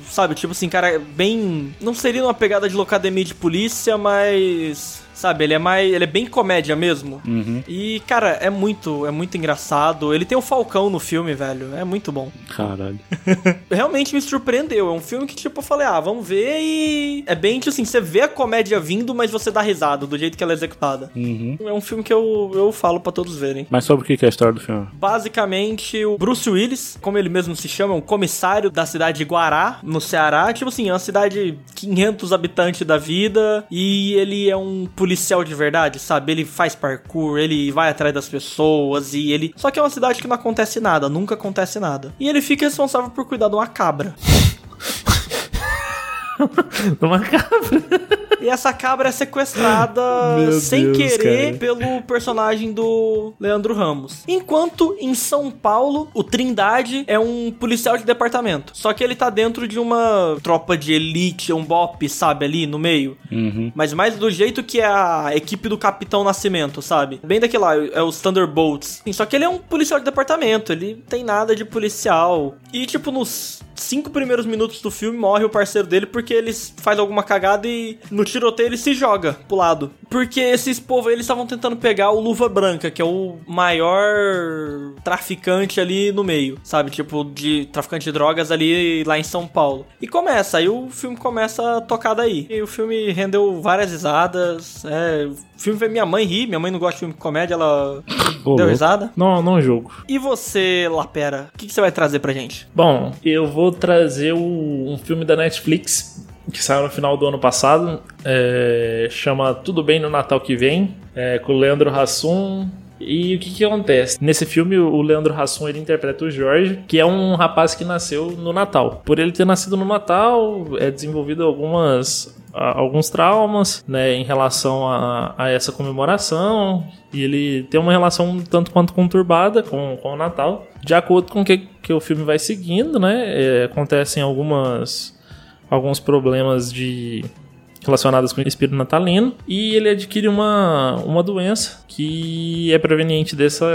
sabe? 0.10 0.36
Tipo 0.36 0.52
assim, 0.52 0.70
cara, 0.70 1.00
bem. 1.00 1.76
Não 1.82 1.94
seria 1.94 2.24
uma 2.24 2.34
pegada 2.34 2.70
de 2.70 2.76
locademia 2.76 3.24
de 3.24 3.36
polícia, 3.36 3.98
mas. 3.98 5.07
Sabe, 5.18 5.46
ele 5.46 5.56
é 5.56 5.58
mais. 5.58 5.92
Ele 5.92 6.04
é 6.04 6.08
bem 6.08 6.28
comédia 6.28 6.76
mesmo. 6.76 7.20
E, 7.68 8.02
cara, 8.06 8.30
é 8.40 8.52
muito, 8.52 9.04
é 9.08 9.10
muito 9.10 9.36
engraçado. 9.36 10.14
Ele 10.14 10.26
tem 10.26 10.38
o 10.38 10.42
Falcão 10.42 10.92
no 10.92 11.00
filme, 11.00 11.34
velho. 11.34 11.74
É 11.76 11.84
muito 11.84 12.12
bom 12.12 12.32
Caralho. 12.56 13.00
realmente 13.72 14.14
me 14.14 14.22
surpreendeu. 14.22 14.90
É 14.90 14.92
um 14.92 15.02
filme 15.02 15.26
que, 15.26 15.36
tipo, 15.36 15.60
eu 15.60 15.64
falei, 15.64 15.88
ah, 15.88 16.00
vamos 16.00 16.28
ver 16.28 16.60
e. 16.62 17.24
É 17.26 17.34
bem, 17.34 17.60
tipo 17.60 17.70
assim, 17.70 17.84
você 17.84 18.00
vê 18.00 18.22
a 18.22 18.28
comédia 18.28 18.80
vindo, 18.80 19.16
mas 19.16 19.32
você 19.32 19.50
dá 19.50 19.62
risada 19.62 20.06
do 20.06 20.18
jeito 20.18 20.38
que 20.38 20.44
ela 20.44 20.54
é 20.54 20.56
executada. 20.56 21.12
É 21.66 21.74
um 21.74 21.82
filme 21.82 22.04
que 22.04 22.14
eu, 22.14 22.52
eu 22.54 22.72
falo 22.72 23.00
pra 23.00 23.12
todos 23.12 23.38
verem. 23.38 23.66
Mas 23.72 23.86
sobre 23.86 24.04
o 24.04 24.08
que 24.08 24.18
que 24.18 24.26
é 24.26 24.28
a 24.28 24.30
história 24.30 24.54
do 24.54 24.60
filme? 24.60 24.88
Basicamente, 24.94 26.06
o 26.06 26.16
Bruce 26.18 26.48
Willis, 26.48 26.98
como 27.02 27.18
ele 27.18 27.30
mesmo 27.30 27.56
se 27.56 27.68
chama, 27.68 27.96
é 27.96 27.98
um 27.98 28.02
comissário 28.02 28.70
da 28.70 28.86
cidade 28.86 29.18
de 29.18 29.24
Guará, 29.24 29.80
no 29.82 30.00
Ceará. 30.00 30.54
Tipo 30.54 30.70
assim, 30.70 30.90
é 30.90 30.94
uma 30.94 31.00
cidade 31.00 31.58
500 31.74 32.32
habitantes 32.32 32.86
da 32.86 32.98
vida. 32.98 33.66
E 33.72 34.14
ele 34.14 34.50
é 34.50 34.56
um 34.56 34.88
policial 34.96 35.07
de 35.16 35.56
verdade, 35.56 36.00
sabe? 36.00 36.32
Ele 36.32 36.46
faz 36.46 36.76
parkour, 36.76 37.38
ele 37.38 37.72
vai 37.72 37.90
atrás 37.90 38.14
das 38.14 38.28
pessoas 38.28 39.14
e 39.14 39.32
ele. 39.32 39.54
Só 39.56 39.72
que 39.72 39.80
é 39.80 39.82
uma 39.82 39.90
cidade 39.90 40.22
que 40.22 40.28
não 40.28 40.36
acontece 40.36 40.80
nada, 40.80 41.10
nunca 41.10 41.36
acontece 41.36 41.80
nada. 41.80 42.14
E 42.20 42.28
ele 42.28 42.42
fica 42.42 42.66
responsável 42.66 43.10
por 43.10 43.26
cuidar 43.26 43.48
de 43.48 43.56
uma 43.56 43.68
cabra. 43.68 44.16
Numa 47.02 47.20
cabra. 47.20 48.28
E 48.40 48.50
essa 48.50 48.72
cabra 48.72 49.10
é 49.10 49.12
sequestrada 49.12 50.02
Meu 50.38 50.52
sem 50.54 50.92
Deus, 50.92 50.98
querer 50.98 51.46
cara. 51.46 51.58
pelo 51.58 52.02
personagem 52.04 52.72
do 52.72 53.34
Leandro 53.40 53.74
Ramos. 53.74 54.24
Enquanto 54.28 54.96
em 55.00 55.14
São 55.16 55.50
Paulo, 55.50 56.10
o 56.14 56.24
Trindade 56.24 57.04
é 57.08 57.18
um 57.18 57.52
policial 57.52 57.98
de 57.98 58.04
departamento. 58.04 58.74
Só 58.76 58.94
que 58.94 59.04
ele 59.04 59.16
tá 59.16 59.30
dentro 59.30 59.68
de 59.68 59.80
uma 59.80 60.38
tropa 60.44 60.78
de 60.78 60.94
elite, 60.94 61.52
um 61.52 61.64
BOP, 61.64 62.08
sabe, 62.08 62.46
ali 62.46 62.68
no 62.68 62.78
meio. 62.78 63.18
Mas 63.74 63.94
mais 63.94 64.16
do 64.16 64.30
jeito 64.30 64.64
que 64.64 64.80
é 64.80 64.86
a 64.86 65.32
equipe 65.36 65.68
do 65.68 65.78
Capitão 65.78 66.24
Nascimento, 66.24 66.82
sabe? 66.82 67.20
Bem 67.24 67.40
daquele 67.40 67.64
lá, 67.64 67.76
é 67.76 68.02
os 68.02 68.22
Thunderbolts. 68.22 69.02
Só 69.12 69.26
que 69.26 69.36
ele 69.36 69.46
é 69.46 69.50
um 69.50 69.58
policial 69.58 70.00
de 70.00 70.06
departamento, 70.06 70.72
ele 70.72 71.04
tem 71.10 71.24
nada 71.24 71.56
de 71.56 71.66
policial. 71.66 72.56
E, 72.72 72.86
tipo, 72.86 73.12
nos 73.12 73.62
cinco 73.78 74.10
primeiros 74.10 74.46
minutos 74.46 74.82
do 74.82 74.92
filme 74.92 75.18
morre 75.18 75.46
o 75.46 75.50
parceiro 75.50 75.88
dele 75.88 76.06
porque 76.06 76.34
ele 76.34 76.54
faz 76.54 77.00
alguma 77.00 77.24
cagada 77.24 77.68
e 77.68 77.98
no 78.12 78.24
tiroteio 78.26 78.68
ele 78.68 78.78
se 78.78 78.94
joga 78.94 79.38
pro 79.48 79.58
lado. 79.58 79.92
Porque 80.10 80.40
esses 80.40 80.80
povos 80.80 81.08
aí, 81.08 81.14
eles 81.14 81.24
estavam 81.24 81.46
tentando 81.46 81.76
pegar 81.76 82.12
o 82.12 82.20
Luva 82.20 82.48
Branca, 82.48 82.90
que 82.90 83.02
é 83.02 83.06
o 83.06 83.38
maior 83.48 84.94
traficante 85.04 85.80
ali 85.80 86.12
no 86.12 86.24
meio, 86.24 86.58
sabe? 86.64 86.92
Tipo, 86.92 87.24
de 87.24 87.66
traficante 87.72 88.06
de 88.06 88.12
drogas 88.12 88.52
ali 88.52 89.04
lá 89.04 89.18
em 89.18 89.24
São 89.24 89.48
Paulo. 89.48 89.86
E 90.02 90.08
começa, 90.08 90.58
aí 90.58 90.70
o 90.70 90.90
filme 90.90 91.18
começa 91.18 91.78
a 91.78 91.82
tocar 91.82 92.14
daí. 92.14 92.48
E 92.50 92.62
o 92.62 92.68
filme 92.68 93.12
rendeu 93.12 93.62
várias 93.62 93.92
risadas. 93.92 94.84
É, 94.86 95.28
o 95.28 95.60
filme 95.60 95.80
fez 95.80 95.92
minha 95.92 96.06
mãe 96.06 96.26
rir, 96.26 96.48
minha 96.48 96.60
mãe 96.60 96.72
não 96.72 96.80
gosta 96.80 96.94
de 96.96 97.00
filme 97.00 97.14
de 97.14 97.20
comédia, 97.20 97.56
ela 97.56 98.04
Ô, 98.46 98.56
deu 98.56 98.68
risada. 98.68 99.12
Não, 99.16 99.42
não 99.42 99.62
julgo. 99.62 99.92
E 100.08 100.18
você, 100.18 100.88
Lapera, 100.90 101.50
o 101.54 101.58
que, 101.58 101.68
que 101.68 101.74
você 101.74 101.82
vai 101.82 101.92
trazer 101.92 102.20
pra 102.20 102.34
gente? 102.34 102.68
Bom, 102.74 103.14
eu 103.24 103.48
vou 103.48 103.67
trazer 103.72 104.34
o- 104.34 104.38
um 104.90 104.98
filme 104.98 105.24
da 105.26 105.36
Netflix 105.36 106.26
que 106.52 106.64
saiu 106.64 106.84
no 106.84 106.90
final 106.90 107.18
do 107.18 107.26
ano 107.28 107.40
passado. 107.40 108.02
é, 108.24 109.08
chama 109.10 109.54
Tudo 109.54 109.82
Bem 109.84 110.00
no 110.00 110.10
Natal 110.10 110.40
que 110.42 110.56
Vem, 110.56 110.96
é, 111.16 111.40
com 111.40 111.54
o 111.54 111.58
Leandro 111.58 111.90
Hassum. 111.90 112.68
E 113.00 113.36
o 113.36 113.40
que, 113.40 113.52
que 113.52 113.64
acontece? 113.64 114.18
Nesse 114.20 114.44
filme, 114.46 114.76
o 114.78 115.02
Leandro 115.04 115.32
Hassum 115.34 115.68
ele 115.70 115.78
interpreta 115.80 116.26
o 116.26 116.32
Jorge, 116.32 116.80
que 116.88 117.00
é 117.00 117.06
um 117.06 117.36
rapaz 117.36 117.76
que 117.76 117.86
nasceu 117.86 118.32
no 118.32 118.52
Natal. 118.52 119.04
Por 119.06 119.20
ele 119.20 119.32
ter 119.32 119.46
nascido 119.46 119.78
no 119.78 119.86
Natal, 119.86 120.66
é 120.80 120.90
desenvolvido 120.90 121.44
algumas 121.44 122.36
alguns 122.58 123.10
traumas, 123.10 123.84
né, 123.88 124.14
em 124.14 124.24
relação 124.24 124.88
a, 124.88 125.36
a 125.38 125.50
essa 125.50 125.72
comemoração. 125.72 126.86
E 127.14 127.22
ele 127.24 127.64
tem 127.64 127.80
uma 127.80 127.92
relação 127.92 128.42
tanto 128.50 128.72
quanto 128.72 128.94
conturbada 128.94 129.64
com, 129.64 129.98
com 130.02 130.14
o 130.14 130.18
Natal. 130.18 130.66
De 130.84 130.94
acordo 130.94 131.32
com 131.32 131.42
o 131.42 131.46
que, 131.46 131.68
que 131.82 131.94
o 131.94 132.00
filme 132.00 132.24
vai 132.24 132.40
seguindo, 132.40 133.00
né, 133.00 133.24
é, 133.28 133.64
acontecem 133.66 134.22
algumas 134.22 135.16
alguns 135.70 136.00
problemas 136.00 136.72
de 136.72 137.26
relacionados 137.86 138.34
com 138.34 138.42
o 138.42 138.48
espírito 138.48 138.76
natalino 138.76 139.34
e 139.48 139.76
ele 139.76 139.90
adquire 139.90 140.28
uma, 140.28 140.96
uma 141.06 141.24
doença 141.24 141.84
que 141.88 142.72
é 142.74 142.78
proveniente 142.78 143.36
dessa 143.36 143.66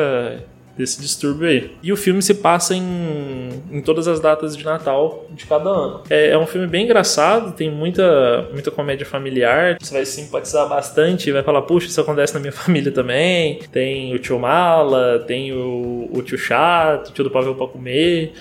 desse 0.77 1.01
distúrbio 1.01 1.49
aí. 1.49 1.71
E 1.83 1.93
o 1.93 1.97
filme 1.97 2.23
se 2.23 2.35
passa 2.35 2.75
em, 2.75 3.49
em 3.71 3.81
todas 3.83 4.09
as 4.09 4.21
datas 4.21 4.57
de 4.57 4.65
Natal 4.65 5.27
de 5.31 5.47
cada 5.47 5.69
ano. 5.69 6.03
É, 6.09 6.31
é 6.31 6.39
um 6.39 6.47
filme 6.47 6.67
bem 6.67 6.85
engraçado, 6.85 7.53
tem 7.53 7.71
muita, 7.71 8.49
muita 8.53 8.71
comédia 8.71 9.05
familiar. 9.05 9.77
Você 9.81 9.93
vai 9.93 10.05
simpatizar 10.05 10.69
bastante, 10.69 11.31
vai 11.31 11.43
falar, 11.43 11.63
puxa, 11.63 11.87
isso 11.87 12.01
acontece 12.01 12.35
na 12.35 12.41
minha 12.41 12.53
família 12.53 12.91
também. 12.91 13.61
Tem 13.71 14.15
o 14.15 14.19
tio 14.19 14.39
Mala, 14.39 15.23
tem 15.27 15.53
o, 15.53 16.09
o 16.13 16.23
tio 16.23 16.39
Chato, 16.39 17.09
o 17.09 17.13
tio 17.13 17.25
do 17.25 17.31
Pavel 17.31 17.55
pra 17.55 17.67
comer. 17.67 18.33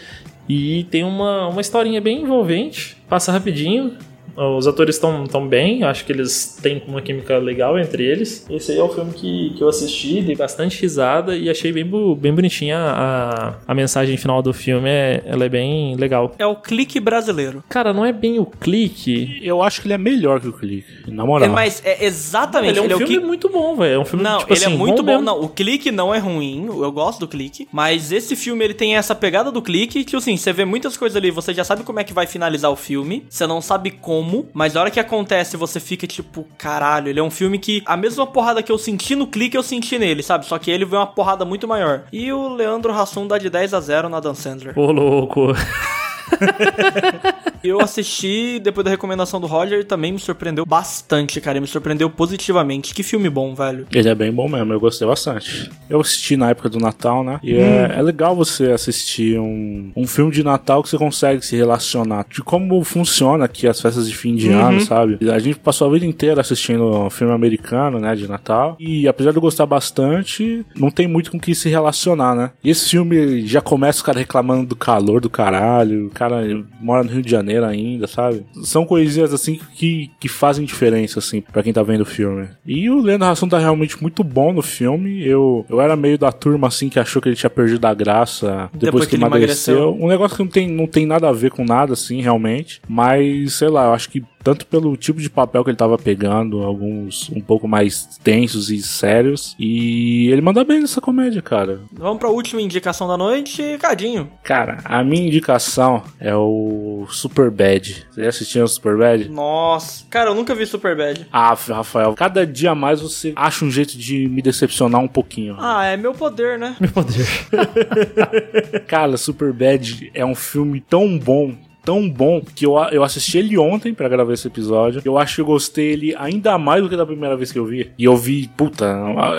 E 0.48 0.86
tem 0.86 1.04
uma, 1.04 1.48
uma 1.48 1.62
historinha 1.62 2.02
bem 2.02 2.24
envolvente, 2.24 2.98
passa 3.08 3.32
rapidinho. 3.32 3.96
Os 4.36 4.68
atores 4.68 4.96
estão 4.96 5.26
tão 5.26 5.48
bem, 5.48 5.84
acho 5.84 6.06
que 6.06 6.12
eles 6.12 6.58
têm 6.62 6.82
uma 6.88 7.02
química 7.02 7.38
legal 7.38 7.78
entre 7.78 8.04
eles. 8.04 8.46
Esse 8.50 8.72
aí 8.72 8.78
é 8.78 8.84
o 8.84 8.90
filme 8.90 9.14
que, 9.14 9.54
que 9.56 9.64
eu 9.64 9.70
assisti, 9.70 10.22
dei 10.22 10.36
bastante 10.36 10.82
risada 10.82 11.36
e 11.36 11.50
achei 11.50 11.72
bem, 11.72 11.90
bem 12.18 12.34
bonitinha 12.34 12.78
a, 12.78 13.56
a 13.68 13.74
mensagem 13.74 14.16
final 14.18 14.42
do 14.42 14.54
filme, 14.54 14.90
é, 14.90 15.22
ela 15.26 15.46
é 15.46 15.50
bem 15.50 15.96
legal. 15.96 16.34
É 16.38 16.46
o 16.46 16.56
clique 16.56 17.00
brasileiro. 17.00 17.64
Cara, 17.70 17.94
não 17.94 18.06
é 18.06 18.14
bem 18.14 18.40
o 18.40 18.46
clique. 18.46 19.40
Eu 19.42 19.62
acho 19.62 19.82
que 19.82 19.88
ele 19.88 19.94
é 19.94 19.98
melhor 19.98 20.40
que 20.40 20.48
o 20.48 20.54
Clique, 20.54 21.10
na 21.10 21.26
moral. 21.26 21.50
É, 21.50 21.52
mas 21.52 21.82
é 21.84 22.06
exatamente. 22.06 22.72
Ele 22.72 22.80
é 22.80 22.82
um 22.82 22.86
ele 22.86 22.94
é 22.94 22.96
o 22.96 23.00
filme 23.00 23.18
que... 23.18 23.26
muito 23.26 23.50
bom, 23.50 23.76
velho. 23.76 23.96
É 23.96 24.00
um 24.00 24.06
filme 24.06 24.24
Não, 24.24 24.40
tipo 24.40 24.54
ele 24.54 24.64
assim, 24.64 24.74
é 24.74 24.78
muito 24.78 25.02
bom. 25.02 25.12
mesmo. 25.12 25.22
Não, 25.24 25.42
o 25.42 25.50
clique 25.50 25.92
não 25.92 26.14
é 26.14 26.20
ruim. 26.20 26.68
Eu 26.68 26.92
gosto 26.92 27.20
do 27.20 27.28
clique. 27.28 27.68
Mas 27.72 28.12
esse 28.12 28.36
filme, 28.36 28.64
ele 28.64 28.74
tem 28.74 28.96
essa 28.96 29.16
pegada 29.16 29.52
do 29.52 29.62
clique. 29.62 30.04
Que, 30.04 30.16
assim, 30.16 30.38
você 30.38 30.54
vê 30.54 30.66
muitas 30.66 30.96
coisas 30.96 31.16
ali. 31.16 31.32
Você 31.32 31.54
já 31.54 31.64
sabe 31.64 31.84
como 31.84 32.00
é 32.00 32.04
que 32.04 32.14
vai 32.14 32.28
finalizar 32.28 32.70
o 32.72 32.76
filme. 32.76 33.26
Você 33.30 33.48
não 33.48 33.62
sabe 33.62 33.92
como. 33.92 34.21
Mas 34.54 34.74
na 34.74 34.82
hora 34.82 34.92
que 34.92 35.00
acontece, 35.00 35.58
você 35.58 35.80
fica 35.80 36.08
tipo, 36.08 36.46
caralho. 36.58 37.10
Ele 37.10 37.20
é 37.20 37.24
um 37.24 37.32
filme 37.32 37.58
que 37.60 37.84
a 37.86 37.98
mesma 37.98 38.26
porrada 38.26 38.64
que 38.64 38.72
eu 38.72 38.78
senti 38.78 39.16
no 39.16 39.28
clique, 39.28 39.58
eu 39.58 39.64
senti 39.64 39.98
nele, 39.98 40.24
sabe? 40.24 40.46
Só 40.46 40.58
que 40.58 40.72
ele 40.72 40.86
veio 40.86 41.00
uma 41.00 41.08
porrada 41.08 41.46
muito 41.46 41.68
maior. 41.68 42.04
E 42.12 42.32
o 42.32 42.50
Leandro 42.50 42.94
Hassum 42.94 43.28
dá 43.28 43.38
de 43.38 43.50
10 43.50 43.74
a 43.74 43.80
0 43.80 44.10
na 44.10 44.20
Dan 44.20 44.34
Sandler. 44.34 44.78
Ô, 44.78 44.92
louco. 44.92 45.54
Eu 47.64 47.80
assisti, 47.80 48.60
depois 48.60 48.84
da 48.84 48.90
recomendação 48.90 49.40
do 49.40 49.46
Roger, 49.46 49.80
e 49.80 49.84
também 49.84 50.12
me 50.12 50.20
surpreendeu 50.20 50.66
bastante, 50.66 51.40
cara. 51.40 51.62
Me 51.62 51.68
surpreendeu 51.68 52.10
positivamente. 52.10 52.94
Que 52.94 53.04
filme 53.04 53.30
bom, 53.30 53.54
velho. 53.54 53.86
Ele 53.92 54.10
é 54.10 54.16
bem 54.16 54.32
bom 54.32 54.48
mesmo, 54.48 54.74
eu 54.74 54.80
gostei 54.80 55.08
bastante. 55.08 55.70
Eu 55.90 56.02
assisti 56.02 56.36
na 56.36 56.50
época 56.50 56.70
do 56.70 56.80
Natal, 56.80 57.24
né? 57.24 57.40
E 57.44 57.56
é, 57.56 57.94
é 57.98 58.02
legal 58.02 58.36
você 58.36 58.72
assistir 58.72 59.40
um, 59.40 59.92
um 59.96 60.08
filme 60.08 60.32
de 60.32 60.44
Natal 60.44 60.82
que 60.82 60.90
você 60.90 60.98
consegue 60.98 61.46
se 61.46 61.56
relacionar 61.56 62.26
de 62.30 62.42
como 62.42 62.84
funciona 62.84 63.46
aqui 63.46 63.68
as 63.68 63.80
festas 63.80 64.08
de 64.08 64.16
fim 64.16 64.36
de 64.36 64.50
ano, 64.50 64.82
sabe? 64.82 65.20
A 65.32 65.40
gente 65.40 65.60
passou 65.60 65.88
a 65.88 65.94
vida 65.94 66.06
inteira 66.06 66.42
assistindo 66.42 66.84
um 66.84 67.10
filme 67.10 67.34
americano, 67.34 68.00
né, 68.00 68.16
de 68.16 68.28
Natal. 68.28 68.76
E 68.80 69.08
apesar 69.08 69.32
de 69.32 69.38
eu 69.38 69.42
gostar 69.42 69.66
bastante, 69.66 70.66
não 70.76 70.90
tem 70.90 71.08
muito 71.08 71.32
com 71.32 71.40
que 71.40 71.54
se 71.54 71.70
relacionar, 71.70 72.36
né? 72.36 72.52
E 72.64 72.70
esse 72.70 72.90
filme 72.90 73.46
já 73.46 73.62
começa 73.62 74.02
o 74.02 74.06
cara 74.06 74.20
reclamando 74.20 74.66
do 74.66 74.76
calor 74.76 75.22
do 75.22 75.30
caralho, 75.30 76.10
cara 76.22 76.64
mora 76.80 77.04
no 77.04 77.10
Rio 77.10 77.22
de 77.24 77.32
Janeiro 77.32 77.66
ainda, 77.66 78.06
sabe? 78.06 78.46
São 78.64 78.86
coisinhas 78.86 79.34
assim 79.34 79.60
que, 79.76 80.12
que 80.20 80.28
fazem 80.30 80.64
diferença, 80.64 81.18
assim, 81.18 81.42
pra 81.42 81.64
quem 81.64 81.74
tá 81.74 81.82
vendo 81.82 82.02
o 82.02 82.06
filme. 82.06 82.48
E 82.66 82.90
o 82.90 83.02
Leandro 83.02 83.28
Hassum 83.28 83.50
tá 83.50 83.58
realmente 83.58 84.00
muito 84.00 84.24
bom 84.24 84.54
no 84.54 84.62
filme. 84.62 85.26
Eu, 85.26 85.66
eu 85.68 85.82
era 85.82 85.96
meio 85.96 86.18
da 86.18 86.32
turma, 86.32 86.68
assim, 86.68 86.90
que 86.90 87.00
achou 87.00 87.22
que 87.22 87.30
ele 87.30 87.36
tinha 87.36 87.50
perdido 87.50 87.84
a 87.86 87.94
graça 87.94 88.70
depois, 88.74 88.80
Depois 88.82 89.04
que, 89.06 89.10
que 89.12 89.16
ele 89.16 89.26
emagreceu. 89.26 89.76
emagreceu. 89.78 90.06
Um 90.06 90.08
negócio 90.08 90.38
que 90.38 90.44
não 90.44 90.50
tem, 90.50 90.68
não 90.68 90.88
tem 90.88 91.06
nada 91.06 91.28
a 91.28 91.32
ver 91.32 91.50
com 91.52 91.66
nada, 91.66 91.94
assim, 91.94 92.22
realmente. 92.22 92.82
Mas, 92.88 93.54
sei 93.54 93.70
lá, 93.70 93.86
eu 93.86 93.94
acho 93.94 94.10
que 94.10 94.24
tanto 94.44 94.66
pelo 94.66 94.96
tipo 94.98 95.20
de 95.20 95.30
papel 95.30 95.64
que 95.64 95.70
ele 95.70 95.78
tava 95.78 95.98
pegando, 95.98 96.64
alguns 96.64 97.30
um 97.30 97.42
pouco 97.42 97.68
mais 97.68 98.20
tensos 98.24 98.70
e 98.70 98.82
sérios. 98.82 99.56
E 99.60 100.30
ele 100.32 100.42
manda 100.42 100.64
bem 100.64 100.82
nessa 100.82 101.02
comédia, 101.02 101.42
cara. 101.42 101.82
Vamos 101.92 102.20
pra 102.20 102.30
última 102.30 102.62
indicação 102.62 103.08
da 103.08 103.18
noite, 103.18 103.78
Cadinho. 103.80 104.30
Cara, 104.44 104.80
a 104.86 105.04
minha 105.04 105.28
indicação 105.28 106.04
é 106.20 106.36
o 106.36 107.06
Superbad. 107.10 108.06
Você 108.12 108.24
já 108.24 108.30
assistiu 108.30 108.64
o 108.64 108.68
Superbad? 108.68 109.30
Nossa, 109.30 110.06
cara, 110.10 110.30
eu 110.30 110.36
nunca 110.36 110.56
vi 110.56 110.66
Superbad. 110.66 111.28
Ah, 111.32 111.54
Rafael, 111.54 112.14
cada 112.14 112.46
dia 112.46 112.74
mais 112.76 113.02
você 113.02 113.34
acha 113.36 113.66
um 113.66 113.72
jeito 113.72 113.98
de 113.98 114.28
me 114.28 114.42
decepcionar 114.42 115.02
um 115.02 115.08
pouquinho. 115.08 115.56
Ah, 115.60 115.86
é 115.86 115.98
meu 115.98 116.14
poder, 116.14 116.58
né? 116.58 116.76
Meu 116.80 116.92
poder. 116.92 117.26
Cara, 118.88 119.18
Superbad 119.18 120.12
é 120.14 120.26
um 120.26 120.36
filme 120.36 120.82
tão 120.82 121.18
bom. 121.18 121.54
Tão 121.84 122.10
bom 122.10 122.42
que 122.56 122.66
eu, 122.66 122.78
eu 122.92 123.04
assisti 123.04 123.38
ele 123.38 123.58
ontem 123.58 123.94
pra 123.94 124.08
gravar 124.08 124.34
esse 124.34 124.48
episódio. 124.48 125.02
Eu 125.04 125.18
acho 125.18 125.36
que 125.36 125.42
eu 125.42 125.46
gostei 125.46 125.92
ele 125.92 126.16
ainda 126.18 126.58
mais 126.58 126.84
do 126.84 126.90
que 126.90 126.96
da 126.96 127.06
primeira 127.06 127.36
vez 127.36 127.52
que 127.52 127.60
eu 127.60 127.66
vi. 127.66 127.92
E 127.98 128.06
eu 128.06 128.16
vi, 128.16 128.50
puta, 128.56 128.86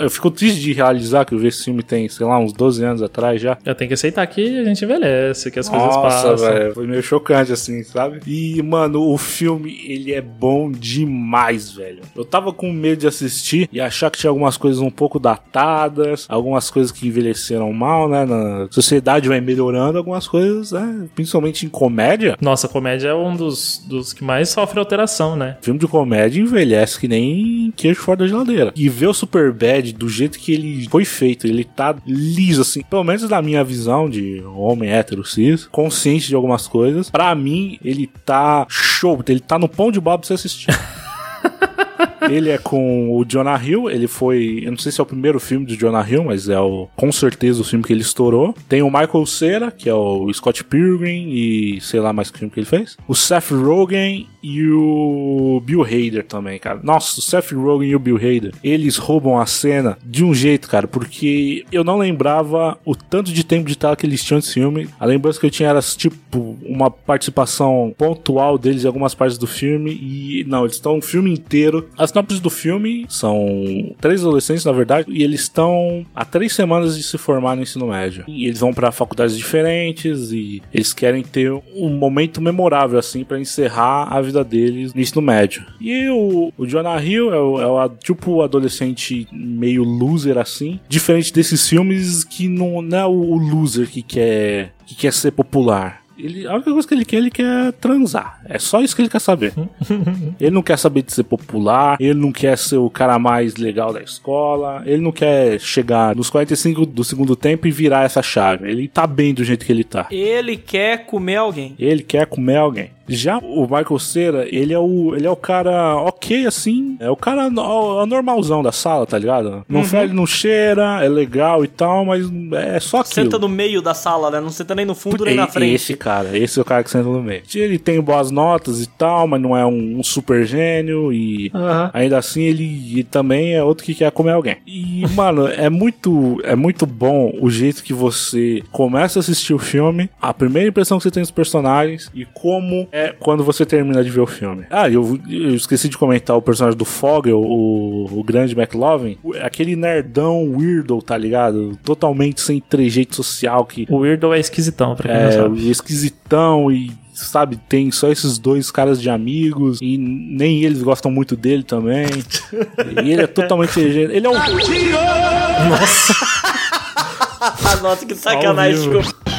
eu 0.01 0.09
fico 0.09 0.29
triste 0.29 0.59
de 0.59 0.73
realizar 0.73 1.25
que 1.25 1.33
eu 1.33 1.39
vi 1.39 1.47
esse 1.47 1.63
filme 1.63 1.83
tem, 1.83 2.07
sei 2.09 2.25
lá, 2.25 2.37
uns 2.37 2.53
12 2.53 2.83
anos 2.83 3.01
atrás 3.01 3.41
já. 3.41 3.57
Eu 3.65 3.75
tenho 3.75 3.87
que 3.87 3.93
aceitar 3.93 4.25
que 4.27 4.59
a 4.59 4.63
gente 4.63 4.83
envelhece, 4.83 5.49
que 5.51 5.59
as 5.59 5.69
coisas 5.69 5.87
Nossa, 5.87 6.01
passam. 6.01 6.37
velho, 6.37 6.73
foi 6.73 6.87
meio 6.87 7.03
chocante 7.03 7.51
assim, 7.51 7.83
sabe? 7.83 8.19
E, 8.27 8.61
mano, 8.61 9.01
o 9.01 9.17
filme, 9.17 9.79
ele 9.87 10.13
é 10.13 10.21
bom 10.21 10.71
demais, 10.71 11.71
velho. 11.71 12.01
Eu 12.15 12.25
tava 12.25 12.51
com 12.51 12.71
medo 12.71 12.99
de 12.99 13.07
assistir 13.07 13.69
e 13.71 13.79
achar 13.79 14.09
que 14.09 14.17
tinha 14.17 14.29
algumas 14.29 14.57
coisas 14.57 14.81
um 14.81 14.91
pouco 14.91 15.19
datadas, 15.19 16.25
algumas 16.29 16.69
coisas 16.69 16.91
que 16.91 17.07
envelheceram 17.07 17.71
mal, 17.71 18.09
né? 18.09 18.25
Na 18.25 18.67
sociedade 18.69 19.27
vai 19.29 19.39
melhorando, 19.39 19.97
algumas 19.97 20.27
coisas, 20.27 20.71
né? 20.71 21.07
Principalmente 21.15 21.65
em 21.65 21.69
comédia. 21.69 22.32
Nossa, 22.41 22.67
comédia 22.67 23.09
é 23.09 23.13
um 23.13 23.35
dos, 23.35 23.83
dos 23.85 24.13
que 24.13 24.23
mais 24.23 24.49
sofre 24.49 24.79
alteração, 24.79 25.35
né? 25.35 25.57
Filme 25.61 25.79
de 25.79 25.87
comédia 25.87 26.41
envelhece 26.41 26.99
que 26.99 27.07
nem 27.07 27.73
queijo 27.75 28.01
fora 28.01 28.19
da 28.19 28.27
geladeira. 28.27 28.73
E 28.75 28.89
ver 28.89 29.07
o 29.07 29.13
Superbad 29.13 29.93
do 29.93 30.09
jeito 30.09 30.39
que 30.39 30.53
ele 30.53 30.87
foi 30.89 31.05
feito, 31.05 31.47
ele 31.47 31.63
tá 31.63 31.95
liso, 32.05 32.61
assim, 32.61 32.81
pelo 32.83 33.03
menos 33.03 33.29
na 33.29 33.41
minha 33.41 33.63
visão 33.63 34.09
de 34.09 34.43
homem 34.55 34.89
hétero 34.89 35.25
cis, 35.25 35.65
consciente 35.67 36.27
de 36.27 36.35
algumas 36.35 36.67
coisas. 36.67 37.09
Pra 37.09 37.33
mim, 37.35 37.77
ele 37.83 38.09
tá 38.25 38.65
show, 38.69 39.21
ele 39.27 39.39
tá 39.39 39.57
no 39.57 39.69
pão 39.69 39.91
de 39.91 39.99
bola 39.99 40.19
pra 40.19 40.27
você 40.27 40.33
assistir. 40.33 40.67
Ele 42.29 42.49
é 42.49 42.57
com 42.57 43.17
o 43.17 43.25
Jonah 43.25 43.61
Hill, 43.63 43.89
ele 43.89 44.07
foi, 44.07 44.61
eu 44.63 44.71
não 44.71 44.77
sei 44.77 44.91
se 44.91 44.99
é 44.99 45.03
o 45.03 45.07
primeiro 45.07 45.39
filme 45.39 45.65
do 45.65 45.75
Jonah 45.75 46.07
Hill, 46.07 46.23
mas 46.23 46.49
é 46.49 46.59
o, 46.59 46.87
com 46.95 47.11
certeza 47.11 47.61
o 47.61 47.65
filme 47.65 47.83
que 47.83 47.93
ele 47.93 48.01
estourou. 48.01 48.55
Tem 48.67 48.81
o 48.81 48.91
Michael 48.91 49.25
Cera, 49.25 49.71
que 49.71 49.89
é 49.89 49.93
o 49.93 50.31
Scott 50.33 50.63
Pilgrim 50.63 51.29
e 51.29 51.81
sei 51.81 51.99
lá 51.99 52.13
mais 52.13 52.29
que 52.29 52.39
filme 52.39 52.53
que 52.53 52.59
ele 52.59 52.67
fez. 52.67 52.97
O 53.07 53.15
Seth 53.15 53.51
Rogen 53.51 54.27
e 54.41 54.67
o 54.69 55.61
Bill 55.63 55.83
Hader 55.83 56.25
também, 56.25 56.59
cara. 56.59 56.79
Nossa, 56.83 57.19
o 57.19 57.21
Seth 57.21 57.51
Rogen 57.51 57.89
e 57.89 57.95
o 57.95 57.99
Bill 57.99 58.17
Hader, 58.17 58.53
eles 58.63 58.97
roubam 58.97 59.39
a 59.39 59.45
cena 59.45 59.97
de 60.03 60.23
um 60.23 60.33
jeito, 60.33 60.67
cara, 60.69 60.87
porque 60.87 61.65
eu 61.71 61.83
não 61.83 61.97
lembrava 61.97 62.77
o 62.85 62.95
tanto 62.95 63.31
de 63.31 63.43
tempo 63.43 63.67
de 63.67 63.77
tela 63.77 63.95
que 63.95 64.05
eles 64.05 64.23
tinham 64.23 64.37
nesse 64.37 64.53
filme. 64.53 64.89
A 64.99 65.05
lembrança 65.05 65.39
que 65.39 65.45
eu 65.45 65.51
tinha 65.51 65.69
era, 65.69 65.81
tipo, 65.81 66.57
uma 66.63 66.89
participação 66.91 67.93
pontual 67.97 68.57
deles 68.57 68.83
em 68.83 68.87
algumas 68.87 69.13
partes 69.13 69.37
do 69.37 69.47
filme 69.47 69.91
e, 69.91 70.43
não, 70.47 70.63
eles 70.63 70.75
estão 70.75 70.97
o 70.97 71.01
filme 71.01 71.31
inteiro. 71.31 71.89
As 71.97 72.11
sinopse 72.13 72.39
do 72.39 72.49
filme 72.49 73.05
são 73.09 73.95
três 73.99 74.21
adolescentes, 74.21 74.65
na 74.65 74.71
verdade, 74.71 75.07
e 75.09 75.23
eles 75.23 75.41
estão 75.41 76.05
há 76.15 76.23
três 76.23 76.53
semanas 76.53 76.95
de 76.95 77.03
se 77.03 77.17
formar 77.17 77.55
no 77.55 77.63
ensino 77.63 77.87
médio. 77.87 78.23
E 78.27 78.45
eles 78.45 78.59
vão 78.59 78.73
pra 78.73 78.91
faculdades 78.91 79.37
diferentes 79.37 80.31
e 80.31 80.61
eles 80.73 80.93
querem 80.93 81.23
ter 81.23 81.51
um 81.75 81.89
momento 81.89 82.41
memorável, 82.41 82.99
assim, 82.99 83.23
pra 83.23 83.39
encerrar 83.39 84.07
a 84.11 84.21
vida 84.21 84.43
deles 84.43 84.93
no 84.93 85.01
ensino 85.01 85.21
médio. 85.21 85.65
E 85.81 86.07
o, 86.09 86.53
o 86.57 86.65
Jonah 86.65 87.03
Hill 87.03 87.33
é, 87.33 87.39
o, 87.39 87.61
é 87.61 87.67
o, 87.67 87.89
tipo 87.89 88.41
adolescente 88.41 89.27
meio 89.31 89.83
loser, 89.83 90.37
assim, 90.37 90.79
diferente 90.87 91.33
desses 91.33 91.67
filmes 91.67 92.23
que 92.23 92.47
não, 92.47 92.81
não 92.81 92.97
é 92.97 93.05
o 93.05 93.37
loser 93.37 93.89
que 93.89 94.01
quer, 94.01 94.73
que 94.85 94.95
quer 94.95 95.13
ser 95.13 95.31
popular. 95.31 96.02
Ele, 96.17 96.47
a 96.47 96.53
única 96.53 96.71
coisa 96.71 96.87
que 96.87 96.93
ele 96.93 97.05
quer, 97.05 97.17
ele 97.17 97.31
quer 97.31 97.71
transar. 97.73 98.41
É 98.45 98.59
só 98.59 98.81
isso 98.81 98.95
que 98.95 99.01
ele 99.01 99.09
quer 99.09 99.19
saber. 99.19 99.53
ele 100.39 100.51
não 100.51 100.61
quer 100.61 100.77
saber 100.77 101.03
de 101.03 101.13
ser 101.13 101.23
popular, 101.23 101.97
ele 101.99 102.19
não 102.19 102.31
quer 102.31 102.57
ser 102.57 102.77
o 102.77 102.89
cara 102.89 103.17
mais 103.17 103.55
legal 103.55 103.91
da 103.91 104.01
escola, 104.01 104.83
ele 104.85 105.01
não 105.01 105.11
quer 105.11 105.59
chegar 105.59 106.15
nos 106.15 106.29
45 106.29 106.85
do 106.85 107.03
segundo 107.03 107.35
tempo 107.35 107.67
e 107.67 107.71
virar 107.71 108.03
essa 108.03 108.21
chave. 108.21 108.69
Ele 108.69 108.87
tá 108.87 109.07
bem 109.07 109.33
do 109.33 109.43
jeito 109.43 109.65
que 109.65 109.71
ele 109.71 109.83
tá. 109.83 110.07
Ele 110.11 110.57
quer 110.57 111.05
comer 111.05 111.37
alguém. 111.37 111.75
Ele 111.79 112.03
quer 112.03 112.25
comer 112.25 112.57
alguém. 112.57 112.91
Já 113.07 113.37
o 113.37 113.63
Michael 113.63 113.99
Cera, 113.99 114.47
ele 114.49 114.73
é 114.73 114.79
o, 114.79 115.13
ele 115.15 115.27
é 115.27 115.29
o 115.29 115.35
cara 115.35 115.95
ok, 115.97 116.45
assim. 116.45 116.95
É 116.99 117.09
o 117.09 117.15
cara 117.15 117.49
normalzão 117.49 118.63
da 118.63 118.71
sala, 118.71 119.05
tá 119.05 119.17
ligado? 119.17 119.65
Não 119.67 119.83
fede, 119.83 120.13
não 120.13 120.25
cheira, 120.25 121.03
é 121.03 121.09
legal 121.09 121.63
e 121.63 121.67
tal, 121.67 122.05
mas 122.05 122.25
é 122.53 122.79
só 122.79 122.99
aquilo. 123.01 123.13
Senta 123.25 123.37
no 123.39 123.49
meio 123.49 123.81
da 123.81 123.93
sala, 123.93 124.31
né? 124.31 124.39
Não 124.39 124.49
senta 124.49 124.73
nem 124.75 124.85
no 124.85 124.95
fundo 124.95 125.25
nem 125.25 125.33
E- 125.33 125.37
na 125.37 125.47
frente. 125.47 125.73
Esse 125.73 125.95
cara, 125.95 126.37
esse 126.37 126.57
é 126.57 126.61
o 126.61 126.65
cara 126.65 126.83
que 126.83 126.89
senta 126.89 127.07
no 127.09 127.21
meio. 127.21 127.43
Ele 127.53 127.77
tem 127.77 127.99
boas 128.01 128.31
notas 128.31 128.81
e 128.81 128.87
tal, 128.87 129.27
mas 129.27 129.41
não 129.41 129.55
é 129.55 129.65
um, 129.65 129.99
um 129.99 130.03
super 130.03 130.45
gênio 130.45 131.11
e 131.11 131.51
ainda 131.93 132.17
assim 132.17 132.41
ele, 132.43 132.63
ele 132.93 133.03
também 133.03 133.53
é 133.53 133.63
outro 133.63 133.83
que 133.85 133.93
quer 133.95 134.11
comer 134.11 134.31
alguém. 134.31 134.57
E, 134.65 135.05
mano, 135.15 135.47
é 135.47 135.69
muito, 135.69 136.39
é 136.43 136.55
muito 136.55 136.85
bom 136.85 137.33
o 137.41 137.49
jeito 137.49 137.83
que 137.83 137.93
você 137.93 138.63
começa 138.71 139.19
a 139.19 139.21
assistir 139.21 139.53
o 139.53 139.59
filme, 139.59 140.09
a 140.21 140.33
primeira 140.33 140.69
impressão 140.69 140.97
que 140.97 141.03
você 141.03 141.11
tem 141.11 141.21
dos 141.23 141.31
personagens 141.31 142.09
e 142.13 142.25
como 142.25 142.87
é 142.95 143.11
quando 143.19 143.43
você 143.43 143.65
termina 143.65 144.03
de 144.03 144.11
ver 144.11 144.19
o 144.21 144.27
filme. 144.27 144.65
Ah, 144.69 144.87
eu, 144.87 145.19
eu 145.27 145.55
esqueci 145.55 145.89
de 145.89 145.97
comentar 145.97 146.37
o 146.37 146.41
personagem 146.43 146.77
do 146.77 146.85
Fogel, 146.85 147.41
o, 147.41 148.19
o 148.19 148.23
grande 148.23 148.53
McLovin. 148.55 149.17
Aquele 149.41 149.75
nerdão 149.75 150.47
weirdo, 150.55 151.01
tá 151.01 151.17
ligado? 151.17 151.75
Totalmente 151.83 152.39
sem 152.39 152.59
trejeito 152.59 153.15
social 153.15 153.65
que 153.65 153.87
O 153.89 153.97
Weirdo 153.97 154.31
é 154.31 154.39
esquisitão, 154.39 154.95
pra 154.95 155.09
quem 155.09 155.19
não 155.23 155.27
é 155.27 155.31
sabe. 155.31 155.69
esquisitão 155.71 156.71
e. 156.71 156.91
Sabe, 157.15 157.59
tem 157.69 157.91
só 157.91 158.11
esses 158.11 158.39
dois 158.39 158.71
caras 158.71 158.99
de 158.99 159.07
amigos 159.07 159.79
e 159.81 159.97
nem 159.99 160.63
eles 160.63 160.81
gostam 160.81 161.11
muito 161.11 161.35
dele 161.35 161.61
também. 161.63 162.05
e 163.03 163.11
ele 163.11 163.21
é 163.21 163.27
totalmente 163.27 163.71
trejeito. 163.73 164.11
Ele 164.11 164.25
é 164.25 164.29
um. 164.29 164.35
Ah, 167.41 167.75
nossa, 167.81 168.05
que 168.05 168.15
sacanagem. 168.15 168.89
Desculpa. 168.91 169.32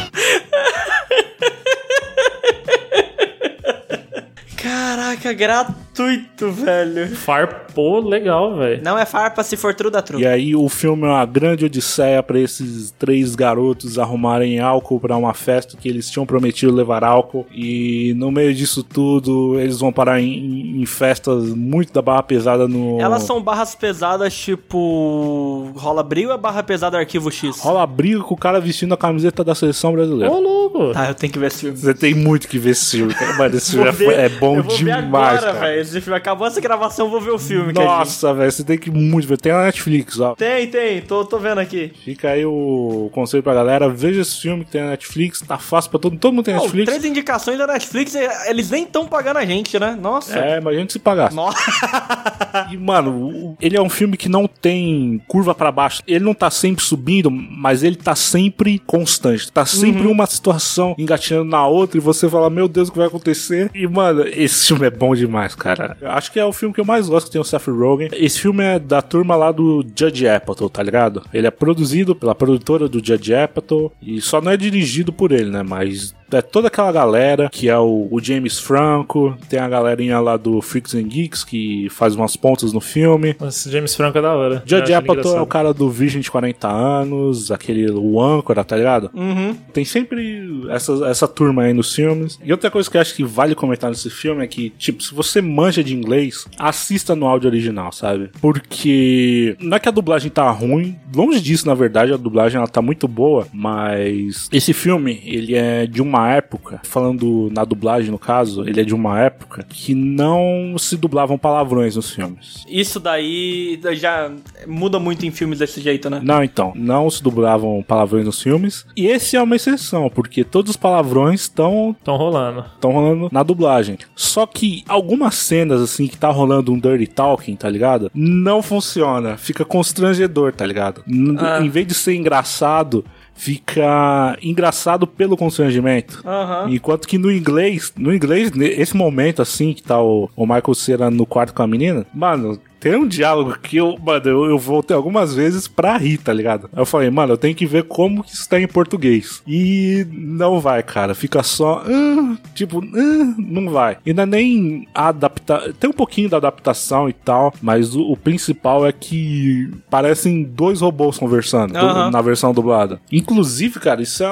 Caraca, 4.74 5.32
gratuito, 5.32 6.50
velho. 6.50 7.14
Farpou 7.14 8.00
legal, 8.00 8.56
velho. 8.56 8.82
Não 8.82 8.98
é 8.98 9.06
farpa 9.06 9.44
se 9.44 9.56
for 9.56 9.72
true 9.72 9.88
da 9.90 10.00
E 10.00 10.02
truque. 10.02 10.26
aí 10.26 10.56
o 10.56 10.68
filme 10.68 11.04
é 11.04 11.10
uma 11.10 11.24
grande 11.24 11.64
odisseia 11.64 12.20
pra 12.24 12.40
esses 12.40 12.90
três 12.90 13.36
garotos 13.36 14.00
arrumarem 14.00 14.58
álcool 14.58 14.98
pra 14.98 15.16
uma 15.16 15.32
festa 15.32 15.76
que 15.76 15.88
eles 15.88 16.10
tinham 16.10 16.26
prometido 16.26 16.72
levar 16.74 17.04
álcool. 17.04 17.46
E 17.54 18.14
no 18.16 18.32
meio 18.32 18.52
disso 18.52 18.82
tudo, 18.82 19.60
eles 19.60 19.78
vão 19.78 19.92
parar 19.92 20.20
em, 20.20 20.82
em 20.82 20.86
festas 20.86 21.54
muito 21.54 21.92
da 21.92 22.02
barra 22.02 22.24
pesada 22.24 22.66
no. 22.66 23.00
Elas 23.00 23.22
são 23.22 23.40
barras 23.40 23.76
pesadas, 23.76 24.34
tipo. 24.34 25.70
Rola 25.76 26.02
brilho 26.02 26.30
ou 26.30 26.34
é 26.34 26.38
barra 26.38 26.64
pesada 26.64 26.98
arquivo 26.98 27.30
X? 27.30 27.60
Rola 27.60 27.86
briga 27.86 28.20
com 28.22 28.34
o 28.34 28.38
cara 28.38 28.60
vestindo 28.60 28.92
a 28.92 28.96
camiseta 28.96 29.44
da 29.44 29.54
seleção 29.54 29.92
brasileira. 29.92 30.32
Ô, 30.34 30.40
louco. 30.78 30.94
Tá, 30.94 31.08
eu 31.08 31.14
tenho 31.14 31.32
que 31.32 31.38
ver 31.38 31.46
esse 31.46 31.60
filme. 31.60 31.76
Você 31.76 31.94
tem 31.94 32.14
muito 32.14 32.48
que 32.48 32.58
ver 32.58 32.70
esse 32.70 32.96
filme, 32.96 33.14
cara. 33.14 33.32
Mano, 33.34 33.56
esse 33.56 33.70
filme 33.72 33.88
é, 33.88 33.92
ver- 33.92 34.18
é 34.18 34.28
bom 34.28 34.56
eu 34.56 34.62
vou 34.62 34.76
ver 34.76 34.96
demais, 35.02 35.38
agora, 35.38 35.52
cara. 35.54 35.66
velho. 35.66 35.80
Esse 35.80 36.00
filme 36.00 36.16
acabou 36.18 36.46
essa 36.46 36.60
gravação, 36.60 37.06
eu 37.06 37.10
vou 37.10 37.20
ver 37.20 37.30
o 37.30 37.38
filme. 37.38 37.70
é 37.70 37.72
Nossa, 37.84 38.34
velho, 38.34 38.50
você 38.52 38.64
tem 38.64 38.78
que 38.78 38.90
muito 38.90 39.26
ver. 39.28 39.38
Tem 39.38 39.52
na 39.52 39.64
Netflix, 39.64 40.18
ó. 40.20 40.34
Tem, 40.34 40.66
tem, 40.68 41.00
tô, 41.02 41.24
tô 41.24 41.38
vendo 41.38 41.58
aqui. 41.58 41.92
Fica 42.04 42.30
aí 42.30 42.44
o 42.44 43.10
conselho 43.12 43.42
pra 43.42 43.54
galera. 43.54 43.88
Veja 43.88 44.20
esse 44.22 44.40
filme 44.40 44.64
que 44.64 44.70
tem 44.72 44.82
na 44.82 44.90
Netflix. 44.90 45.40
Tá 45.40 45.58
fácil 45.58 45.90
pra 45.90 46.00
todo 46.00 46.12
mundo. 46.12 46.20
Todo 46.20 46.32
mundo 46.34 46.44
tem 46.44 46.54
Netflix. 46.54 46.86
três 46.90 47.04
indicações 47.04 47.58
da 47.58 47.66
Netflix, 47.66 48.14
e- 48.14 48.28
eles 48.50 48.70
nem 48.70 48.84
tão 48.86 49.06
pagando 49.06 49.38
a 49.38 49.44
gente, 49.44 49.78
né? 49.78 49.96
Nossa. 50.00 50.38
É, 50.38 50.58
imagina 50.58 50.86
se 50.88 50.98
pagasse. 50.98 51.34
Nossa. 51.36 51.58
E, 52.70 52.76
mano, 52.76 53.56
ele 53.60 53.76
é 53.76 53.82
um 53.82 53.88
filme 53.88 54.16
que 54.16 54.28
não 54.28 54.46
tem 54.46 55.20
curva 55.26 55.54
pra 55.54 55.72
baixo. 55.72 56.02
Ele 56.06 56.24
não 56.24 56.32
tá 56.32 56.50
sempre 56.50 56.84
subindo, 56.84 57.28
mas 57.30 57.82
ele 57.82 57.96
tá 57.96 58.14
sempre 58.14 58.78
constante. 58.86 59.50
Tá 59.50 59.66
sempre 59.66 60.06
uma 60.06 60.24
situação 60.24 60.63
engatinhando 60.98 61.44
na 61.44 61.66
outra 61.66 61.98
e 61.98 62.00
você 62.00 62.28
fala, 62.28 62.50
meu 62.50 62.68
Deus, 62.68 62.88
o 62.88 62.92
que 62.92 62.98
vai 62.98 63.06
acontecer? 63.06 63.70
E, 63.74 63.86
mano, 63.86 64.24
esse 64.26 64.66
filme 64.68 64.86
é 64.86 64.90
bom 64.90 65.14
demais, 65.14 65.54
cara. 65.54 65.96
Eu 66.00 66.10
acho 66.10 66.32
que 66.32 66.38
é 66.40 66.44
o 66.44 66.52
filme 66.52 66.74
que 66.74 66.80
eu 66.80 66.84
mais 66.84 67.08
gosto 67.08 67.26
que 67.26 67.32
tem 67.32 67.40
o 67.40 67.44
Seth 67.44 67.66
Rogen. 67.68 68.08
Esse 68.12 68.40
filme 68.40 68.62
é 68.62 68.78
da 68.78 69.02
turma 69.02 69.36
lá 69.36 69.52
do 69.52 69.84
Judge 69.96 70.28
Apatow, 70.28 70.68
tá 70.68 70.82
ligado? 70.82 71.22
Ele 71.32 71.46
é 71.46 71.50
produzido 71.50 72.14
pela 72.14 72.34
produtora 72.34 72.88
do 72.88 73.04
Judge 73.04 73.34
Apatow 73.34 73.92
e 74.00 74.20
só 74.20 74.40
não 74.40 74.52
é 74.52 74.56
dirigido 74.56 75.12
por 75.12 75.32
ele, 75.32 75.50
né? 75.50 75.62
Mas 75.62 76.14
é 76.30 76.42
toda 76.42 76.68
aquela 76.68 76.90
galera 76.92 77.48
que 77.50 77.68
é 77.68 77.78
o, 77.78 78.08
o 78.10 78.20
James 78.20 78.58
Franco, 78.58 79.36
tem 79.48 79.58
a 79.58 79.68
galerinha 79.68 80.20
lá 80.20 80.36
do 80.36 80.60
Freaks 80.60 80.94
and 80.94 81.08
Geeks 81.08 81.44
que 81.44 81.88
faz 81.90 82.14
umas 82.14 82.36
pontas 82.36 82.72
no 82.72 82.80
filme. 82.80 83.36
Esse 83.46 83.70
James 83.70 83.94
Franco 83.94 84.18
é 84.18 84.22
da 84.22 84.32
hora. 84.32 84.62
Ele 84.66 84.94
Apatow 84.94 85.36
é 85.36 85.40
o 85.40 85.46
cara 85.46 85.72
do 85.72 85.90
Virgem 85.90 86.20
de 86.20 86.30
40 86.30 86.68
anos, 86.68 87.50
aquele 87.50 87.90
o 87.90 88.20
âncora, 88.20 88.64
tá 88.64 88.76
ligado? 88.76 89.10
Uhum. 89.14 89.54
Tem 89.72 89.84
sempre 89.84 90.64
essa, 90.70 90.92
essa 91.06 91.28
turma 91.28 91.62
aí 91.62 91.72
nos 91.72 91.94
filmes. 91.94 92.38
E 92.42 92.52
outra 92.52 92.70
coisa 92.70 92.90
que 92.90 92.96
eu 92.96 93.00
acho 93.00 93.14
que 93.14 93.24
vale 93.24 93.54
comentar 93.54 93.90
nesse 93.90 94.10
filme 94.10 94.44
é 94.44 94.46
que, 94.46 94.70
tipo, 94.70 95.02
se 95.02 95.14
você 95.14 95.40
manja 95.40 95.82
de 95.82 95.94
inglês, 95.94 96.46
assista 96.58 97.14
no 97.14 97.26
áudio 97.26 97.48
original, 97.48 97.92
sabe? 97.92 98.30
Porque 98.40 99.56
não 99.60 99.76
é 99.76 99.80
que 99.80 99.88
a 99.88 99.92
dublagem 99.92 100.30
tá 100.30 100.50
ruim, 100.50 100.96
longe 101.14 101.40
disso, 101.40 101.66
na 101.66 101.74
verdade, 101.74 102.12
a 102.12 102.16
dublagem 102.16 102.58
ela 102.58 102.68
tá 102.68 102.82
muito 102.82 103.06
boa, 103.08 103.46
mas 103.52 104.48
esse 104.52 104.72
filme, 104.72 105.20
ele 105.24 105.54
é 105.54 105.86
de 105.86 106.02
uma 106.02 106.23
época, 106.32 106.80
falando 106.84 107.48
na 107.52 107.64
dublagem 107.64 108.10
no 108.10 108.18
caso, 108.18 108.66
ele 108.68 108.80
é 108.80 108.84
de 108.84 108.94
uma 108.94 109.20
época 109.20 109.64
que 109.68 109.94
não 109.94 110.76
se 110.78 110.96
dublavam 110.96 111.36
palavrões 111.38 111.96
nos 111.96 112.10
filmes. 112.10 112.64
Isso 112.68 112.98
daí 113.00 113.80
já 113.94 114.30
muda 114.66 114.98
muito 114.98 115.24
em 115.26 115.30
filmes 115.30 115.58
desse 115.58 115.80
jeito, 115.80 116.08
né? 116.08 116.20
Não, 116.22 116.42
então, 116.42 116.72
não 116.74 117.08
se 117.10 117.22
dublavam 117.22 117.82
palavrões 117.86 118.24
nos 118.26 118.40
filmes. 118.42 118.86
E 118.96 119.06
esse 119.06 119.36
é 119.36 119.42
uma 119.42 119.56
exceção, 119.56 120.08
porque 120.10 120.44
todos 120.44 120.70
os 120.70 120.76
palavrões 120.76 121.42
estão 121.42 121.94
Tão 122.04 122.16
rolando. 122.16 122.64
estão 122.74 122.92
rolando 122.92 123.28
na 123.32 123.42
dublagem. 123.42 123.98
Só 124.14 124.46
que 124.46 124.84
algumas 124.88 125.34
cenas, 125.34 125.80
assim, 125.80 126.06
que 126.06 126.16
tá 126.16 126.30
rolando 126.30 126.72
um 126.72 126.78
dirty 126.78 127.06
talking, 127.06 127.56
tá 127.56 127.68
ligado? 127.68 128.10
Não 128.14 128.62
funciona. 128.62 129.36
Fica 129.36 129.64
constrangedor, 129.64 130.52
tá 130.52 130.64
ligado? 130.66 131.02
N- 131.06 131.36
Ah. 131.38 131.60
Em 131.60 131.68
vez 131.68 131.86
de 131.86 131.94
ser 131.94 132.14
engraçado, 132.14 133.04
fica 133.34 134.36
engraçado 134.42 135.06
pelo 135.06 135.36
constrangimento. 135.36 136.22
Aham. 136.26 136.70
Enquanto 136.70 137.06
que 137.06 137.18
no 137.18 137.30
inglês, 137.30 137.92
no 137.96 138.14
inglês, 138.14 138.52
nesse 138.52 138.96
momento 138.96 139.42
assim, 139.42 139.72
que 139.72 139.82
tá 139.82 140.00
o, 140.00 140.30
o 140.36 140.46
Michael 140.46 140.74
Cera 140.74 141.10
no 141.10 141.26
quarto 141.26 141.52
com 141.52 141.62
a 141.62 141.66
menina, 141.66 142.06
mano. 142.14 142.58
Tem 142.84 142.96
um 142.96 143.08
diálogo 143.08 143.56
que 143.62 143.78
eu, 143.78 143.96
mano, 143.98 144.26
eu, 144.28 144.44
eu 144.44 144.58
voltei 144.58 144.94
algumas 144.94 145.34
vezes 145.34 145.66
pra 145.66 145.96
rir, 145.96 146.18
tá 146.18 146.34
ligado? 146.34 146.68
Eu 146.76 146.84
falei, 146.84 147.08
mano, 147.08 147.32
eu 147.32 147.38
tenho 147.38 147.54
que 147.54 147.64
ver 147.64 147.84
como 147.84 148.22
que 148.22 148.32
isso 148.34 148.46
tá 148.46 148.60
em 148.60 148.68
português. 148.68 149.42
E 149.48 150.06
não 150.12 150.60
vai, 150.60 150.82
cara. 150.82 151.14
Fica 151.14 151.42
só. 151.42 151.82
ah, 151.86 152.36
tipo, 152.54 152.80
ah, 152.84 153.34
não 153.38 153.70
vai. 153.70 153.96
Ainda 154.06 154.26
nem 154.26 154.86
adaptar. 154.94 155.72
Tem 155.72 155.88
um 155.88 155.94
pouquinho 155.94 156.28
da 156.28 156.36
adaptação 156.36 157.08
e 157.08 157.14
tal, 157.14 157.54
mas 157.62 157.94
o, 157.96 158.02
o 158.02 158.16
principal 158.18 158.86
é 158.86 158.92
que 158.92 159.70
parecem 159.88 160.42
dois 160.42 160.82
robôs 160.82 161.16
conversando 161.16 161.72
do- 161.72 161.78
Aham. 161.78 162.10
na 162.10 162.20
versão 162.20 162.52
dublada. 162.52 163.00
Inclusive, 163.10 163.80
cara, 163.80 164.02
isso 164.02 164.22
é, 164.22 164.26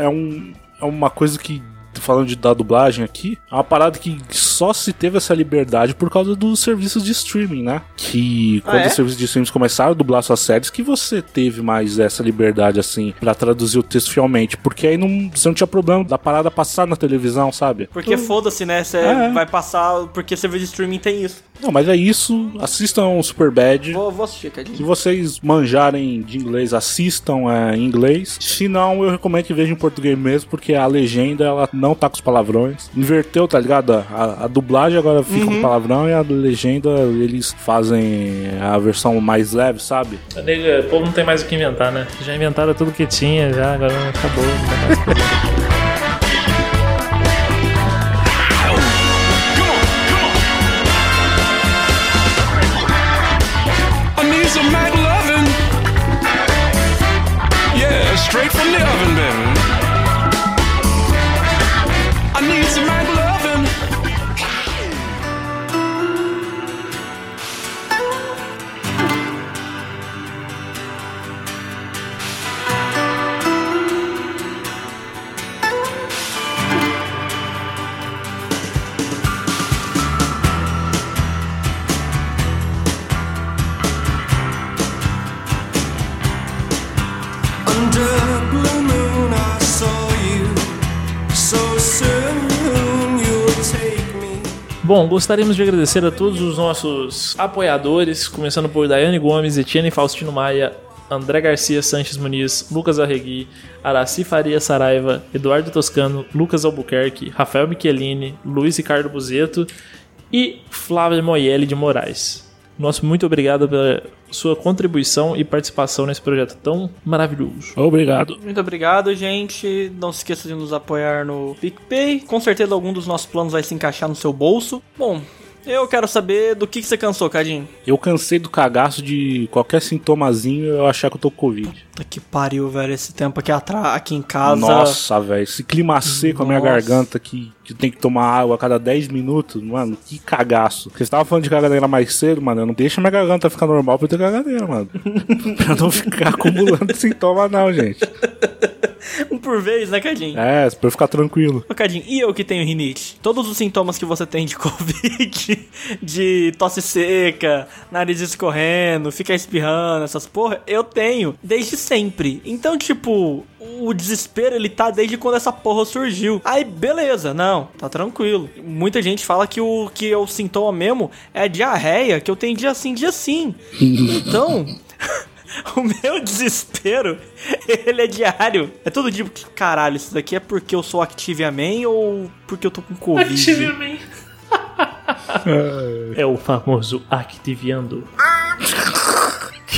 é- 0.00 0.04
é 0.04 0.08
um, 0.10 0.52
é 0.80 0.84
uma 0.84 1.08
coisa 1.08 1.38
que. 1.38 1.62
Falando 2.00 2.26
de, 2.28 2.36
da 2.36 2.52
dublagem 2.54 3.04
aqui, 3.04 3.38
é 3.50 3.54
uma 3.54 3.64
parada 3.64 3.98
que 3.98 4.18
só 4.30 4.72
se 4.72 4.92
teve 4.92 5.16
essa 5.16 5.34
liberdade 5.34 5.94
por 5.94 6.10
causa 6.10 6.34
dos 6.36 6.60
serviços 6.60 7.02
de 7.04 7.12
streaming, 7.12 7.62
né? 7.62 7.82
Que 7.96 8.60
quando 8.64 8.82
é? 8.82 8.86
os 8.86 8.92
serviços 8.92 9.18
de 9.18 9.24
streaming 9.24 9.50
começaram 9.50 9.90
a 9.92 9.94
dublar 9.94 10.22
suas 10.22 10.40
séries, 10.40 10.70
que 10.70 10.82
você 10.82 11.20
teve 11.22 11.62
mais 11.62 11.98
essa 11.98 12.22
liberdade, 12.22 12.78
assim, 12.80 13.14
pra 13.18 13.34
traduzir 13.34 13.78
o 13.78 13.82
texto 13.82 14.10
fielmente. 14.10 14.56
Porque 14.56 14.86
aí 14.86 14.96
não, 14.96 15.30
você 15.34 15.48
não 15.48 15.54
tinha 15.54 15.66
problema 15.66 16.04
da 16.04 16.18
parada 16.18 16.50
passar 16.50 16.86
na 16.86 16.96
televisão, 16.96 17.50
sabe? 17.52 17.88
Porque 17.92 18.16
foda-se, 18.16 18.64
né? 18.64 18.82
Você 18.84 18.98
É. 18.98 19.30
vai 19.30 19.46
passar. 19.46 20.06
Porque 20.12 20.36
serviço 20.36 20.64
de 20.64 20.70
streaming 20.70 20.98
tem 20.98 21.22
isso. 21.22 21.42
Não, 21.64 21.72
mas 21.72 21.88
é 21.88 21.96
isso. 21.96 22.50
Assistam 22.60 23.06
o 23.08 23.22
Superbad. 23.22 23.92
Vou, 23.92 24.12
vou 24.12 24.24
assistir, 24.24 24.50
Cadinho. 24.50 24.76
Se 24.76 24.82
vocês 24.82 25.40
manjarem 25.40 26.20
de 26.20 26.36
inglês, 26.36 26.74
assistam 26.74 27.50
é, 27.50 27.74
em 27.74 27.86
inglês. 27.86 28.36
Se 28.38 28.68
não, 28.68 29.02
eu 29.02 29.10
recomendo 29.10 29.44
que 29.46 29.54
vejam 29.54 29.72
em 29.72 29.78
português 29.78 30.18
mesmo, 30.18 30.50
porque 30.50 30.74
a 30.74 30.86
legenda 30.86 31.42
ela 31.42 31.66
não 31.72 31.94
tá 31.94 32.10
com 32.10 32.16
os 32.16 32.20
palavrões. 32.20 32.90
Inverteu, 32.94 33.48
tá 33.48 33.58
ligado? 33.58 33.94
A, 33.94 34.44
a 34.44 34.46
dublagem 34.46 34.98
agora 34.98 35.22
fica 35.22 35.46
com 35.46 35.62
palavrão 35.62 36.06
e 36.06 36.12
a 36.12 36.20
legenda 36.20 36.90
eles 37.00 37.56
fazem 37.60 38.50
a 38.60 38.76
versão 38.76 39.18
mais 39.18 39.54
leve, 39.54 39.82
sabe? 39.82 40.18
O 40.36 40.90
povo 40.90 41.06
não 41.06 41.12
tem 41.12 41.24
mais 41.24 41.40
o 41.40 41.46
que 41.46 41.54
inventar, 41.54 41.90
né? 41.90 42.06
Já 42.20 42.36
inventaram 42.36 42.74
tudo 42.74 42.92
que 42.92 43.06
tinha, 43.06 43.50
já, 43.54 43.72
agora 43.72 43.94
acabou. 44.10 44.44
não 44.44 45.04
tem 45.06 45.14
mais 45.14 45.63
Gostaríamos 95.08 95.56
de 95.56 95.62
agradecer 95.62 96.04
a 96.04 96.10
todos 96.10 96.40
os 96.40 96.56
nossos 96.56 97.34
apoiadores, 97.38 98.26
começando 98.28 98.68
por 98.68 98.88
Daiane 98.88 99.18
Gomes, 99.18 99.58
Etienne 99.58 99.90
Faustino 99.90 100.32
Maia, 100.32 100.72
André 101.10 101.40
Garcia 101.40 101.82
Sanches 101.82 102.16
Muniz, 102.16 102.68
Lucas 102.70 102.98
Arregui, 102.98 103.46
Araci 103.82 104.24
Faria 104.24 104.60
Saraiva, 104.60 105.22
Eduardo 105.34 105.70
Toscano, 105.70 106.24
Lucas 106.34 106.64
Albuquerque, 106.64 107.30
Rafael 107.30 107.68
Michelini, 107.68 108.34
Luiz 108.44 108.76
Ricardo 108.76 109.08
Buzeto 109.08 109.66
e 110.32 110.62
Flávia 110.70 111.22
Moielli 111.22 111.66
de 111.66 111.74
Moraes. 111.74 112.43
Nosso 112.78 113.06
muito 113.06 113.24
obrigado 113.24 113.68
pela 113.68 114.02
sua 114.30 114.56
contribuição 114.56 115.36
e 115.36 115.44
participação 115.44 116.06
nesse 116.06 116.20
projeto 116.20 116.56
tão 116.56 116.90
maravilhoso. 117.04 117.72
Obrigado. 117.76 118.38
Muito 118.42 118.60
obrigado, 118.60 119.14
gente. 119.14 119.92
Não 120.00 120.12
se 120.12 120.18
esqueça 120.18 120.48
de 120.48 120.54
nos 120.54 120.72
apoiar 120.72 121.24
no 121.24 121.56
PicPay. 121.60 122.20
Com 122.20 122.40
certeza 122.40 122.74
algum 122.74 122.92
dos 122.92 123.06
nossos 123.06 123.26
planos 123.26 123.52
vai 123.52 123.62
se 123.62 123.74
encaixar 123.74 124.08
no 124.08 124.14
seu 124.14 124.32
bolso. 124.32 124.82
Bom, 124.98 125.20
eu 125.66 125.86
quero 125.86 126.06
saber 126.08 126.54
do 126.54 126.66
que, 126.66 126.80
que 126.80 126.86
você 126.86 126.96
cansou, 126.96 127.30
Cadinho. 127.30 127.68
Eu 127.86 127.96
cansei 127.96 128.38
do 128.38 128.50
cagaço 128.50 129.02
de 129.02 129.48
qualquer 129.50 129.80
sintomazinho 129.80 130.66
eu 130.66 130.86
achar 130.86 131.10
que 131.10 131.16
eu 131.16 131.20
tô 131.20 131.30
com 131.30 131.44
Covid. 131.44 131.86
Que 132.10 132.18
pariu, 132.20 132.68
velho. 132.68 132.92
Esse 132.92 133.14
tempo 133.14 133.38
aqui 133.40 133.52
atrás, 133.52 133.94
aqui 133.94 134.14
em 134.14 134.22
casa. 134.22 134.60
Nossa, 134.60 135.20
velho. 135.20 135.42
Esse 135.42 135.62
clima 135.62 136.00
seco 136.00 136.42
a 136.42 136.46
minha 136.46 136.58
Nossa. 136.58 136.70
garganta 136.70 137.18
que, 137.18 137.52
que 137.62 137.72
tem 137.74 137.90
que 137.90 137.98
tomar 137.98 138.24
água 138.24 138.56
a 138.56 138.58
cada 138.58 138.78
10 138.78 139.08
minutos. 139.08 139.62
Mano, 139.62 139.96
que 140.04 140.18
cagaço. 140.18 140.90
Vocês 140.90 141.02
estavam 141.02 141.24
falando 141.24 141.44
de 141.44 141.50
caganeira 141.50 141.86
mais 141.86 142.14
cedo, 142.14 142.42
mano. 142.42 142.62
Eu 142.62 142.66
não 142.66 142.74
deixa 142.74 143.00
minha 143.00 143.10
garganta 143.10 143.50
ficar 143.50 143.66
normal 143.66 143.98
pra 143.98 144.06
eu 144.06 144.08
ter 144.08 144.18
caganeira, 144.18 144.66
mano. 144.66 144.88
pra 145.56 145.74
não 145.76 145.90
ficar 145.90 146.30
acumulando 146.30 146.94
sintoma, 146.96 147.48
não, 147.48 147.72
gente. 147.72 148.00
Por 149.44 149.60
vez, 149.60 149.90
né, 149.90 150.00
Cadinho? 150.00 150.38
É, 150.38 150.70
pra 150.70 150.86
eu 150.86 150.90
ficar 150.90 151.06
tranquilo. 151.06 151.62
Ô, 151.68 151.74
Cadinho, 151.74 152.02
e 152.06 152.18
eu 152.18 152.32
que 152.32 152.42
tenho 152.42 152.64
rinite? 152.64 153.18
Todos 153.22 153.46
os 153.46 153.56
sintomas 153.56 153.98
que 153.98 154.06
você 154.06 154.24
tem 154.24 154.46
de 154.46 154.56
Covid, 154.58 155.68
de 156.02 156.52
tosse 156.56 156.80
seca, 156.80 157.68
nariz 157.92 158.20
escorrendo, 158.20 159.12
ficar 159.12 159.34
espirrando, 159.34 160.04
essas 160.04 160.26
porra, 160.26 160.62
eu 160.66 160.82
tenho 160.82 161.34
desde 161.42 161.76
sempre. 161.76 162.40
Então, 162.44 162.78
tipo, 162.78 163.44
o 163.60 163.92
desespero 163.92 164.54
ele 164.56 164.70
tá 164.70 164.90
desde 164.90 165.18
quando 165.18 165.36
essa 165.36 165.52
porra 165.52 165.84
surgiu. 165.84 166.40
Aí, 166.42 166.64
beleza, 166.64 167.34
não, 167.34 167.68
tá 167.78 167.88
tranquilo. 167.88 168.48
Muita 168.62 169.02
gente 169.02 169.26
fala 169.26 169.46
que 169.46 169.60
o 169.60 169.90
que 169.92 170.10
é 170.10 170.16
o 170.16 170.26
sintoma 170.26 170.72
mesmo 170.72 171.10
é 171.34 171.48
diarreia, 171.48 172.18
que 172.18 172.30
eu 172.30 172.36
tenho 172.36 172.56
dia 172.56 172.72
sim, 172.72 172.94
dia 172.94 173.12
sim. 173.12 173.54
Então. 173.78 174.64
O 175.76 175.82
meu 175.82 176.22
desespero, 176.22 177.18
ele 177.68 178.02
é 178.02 178.06
diário. 178.06 178.72
É 178.84 178.90
todo 178.90 179.10
dia, 179.10 179.24
porque, 179.24 179.44
caralho, 179.54 179.96
isso 179.96 180.12
daqui 180.14 180.36
é 180.36 180.40
porque 180.40 180.74
eu 180.74 180.82
sou 180.82 181.02
Activiaman 181.02 181.86
ou 181.86 182.30
porque 182.46 182.66
eu 182.66 182.70
tô 182.70 182.82
com 182.82 182.94
Covid? 182.94 183.52
É 186.16 186.24
o 186.24 186.36
famoso 186.36 187.02
Activiando. 187.10 188.06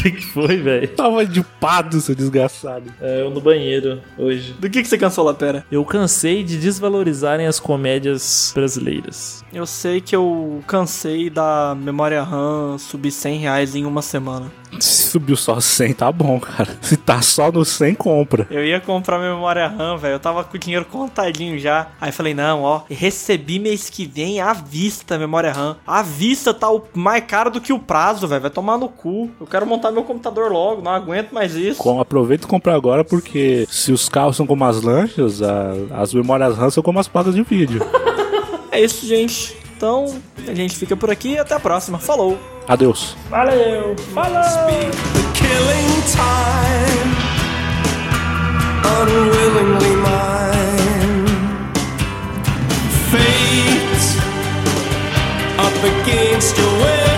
que 0.02 0.10
que 0.10 0.26
foi, 0.26 0.56
velho? 0.58 0.88
Tava 0.88 1.24
de 1.24 1.42
pado, 1.42 2.00
seu 2.00 2.14
desgraçado. 2.14 2.92
É, 3.00 3.22
eu 3.22 3.30
no 3.30 3.40
banheiro 3.40 4.00
hoje. 4.18 4.52
Do 4.58 4.68
que, 4.68 4.82
que 4.82 4.88
você 4.88 4.98
cansou, 4.98 5.24
Lapera? 5.24 5.64
Eu 5.70 5.84
cansei 5.84 6.42
de 6.42 6.58
desvalorizarem 6.58 7.46
as 7.46 7.58
comédias 7.58 8.52
brasileiras. 8.54 9.44
Eu 9.52 9.66
sei 9.66 10.00
que 10.00 10.14
eu 10.14 10.62
cansei 10.66 11.30
da 11.30 11.76
memória 11.78 12.22
RAM 12.22 12.78
subir 12.78 13.10
100 13.10 13.38
reais 13.38 13.74
em 13.74 13.84
uma 13.84 14.02
semana. 14.02 14.50
Se 14.79 15.05
subiu 15.11 15.37
só 15.37 15.59
100, 15.59 15.94
tá 15.94 16.12
bom, 16.12 16.38
cara. 16.38 16.76
Se 16.83 16.96
tá 16.96 17.22
só 17.22 17.50
no 17.50 17.64
100, 17.64 17.94
compra. 17.94 18.46
Eu 18.50 18.64
ia 18.64 18.79
comprar 18.81 19.18
minha 19.18 19.33
memória 19.33 19.66
RAM, 19.66 19.96
velho. 19.96 20.14
Eu 20.14 20.20
tava 20.20 20.44
com 20.44 20.57
o 20.57 20.61
dinheiro 20.61 20.85
contadinho 20.85 21.59
já. 21.59 21.88
Aí 22.00 22.12
falei, 22.12 22.35
não, 22.35 22.62
ó, 22.62 22.83
recebi 22.90 23.59
mês 23.59 23.88
que 23.88 24.05
vem 24.07 24.40
à 24.40 24.52
vista 24.52 25.16
memória 25.18 25.50
RAM. 25.52 25.76
À 25.87 26.02
vista 26.02 26.52
tá 26.52 26.70
o 26.70 26.83
mais 26.94 27.24
caro 27.24 27.50
do 27.50 27.61
que 27.61 27.72
o 27.72 27.79
prazo, 27.79 28.29
velho. 28.29 28.42
Vai 28.42 28.50
tomar 28.50 28.76
no 28.76 28.88
cu. 28.88 29.31
Eu 29.40 29.46
quero 29.46 29.64
montar 29.66 29.90
meu 29.90 30.02
computador 30.05 30.50
logo, 30.52 30.83
não 30.83 30.90
aguento 30.92 31.33
mais 31.33 31.55
isso. 31.55 31.79
Com, 31.83 31.98
aproveita 32.00 32.44
e 32.44 32.48
compra 32.48 32.74
agora, 32.74 33.02
porque 33.05 33.66
se 33.70 33.92
os 33.92 34.09
carros 34.09 34.37
são 34.37 34.46
como 34.46 34.64
as 34.64 34.83
lanchas, 34.83 35.40
a- 35.42 35.72
as 36.02 36.12
memórias 36.12 36.57
RAM 36.57 36.68
são 36.70 36.83
como 36.83 36.98
as 36.98 37.09
placas 37.09 37.35
de 37.35 37.42
vídeo. 37.42 37.81
É 38.72 38.81
isso, 38.83 39.07
gente. 39.07 39.57
Então, 39.74 40.05
a 40.46 40.52
gente 40.52 40.76
fica 40.76 40.94
por 40.94 41.11
aqui 41.11 41.31
e 41.31 41.38
até 41.38 41.55
a 41.55 41.61
próxima. 41.61 41.98
Falou! 41.98 42.37
Adeus. 42.68 43.16
Valeu! 43.31 43.96
Falou! 44.14 45.16
killing 45.46 45.92
time, 46.12 47.09
unwillingly 48.98 49.94
mine. 50.09 51.26
Fate 53.11 54.07
up 55.66 55.79
against 55.92 56.52
your 56.59 56.74
will, 56.83 57.16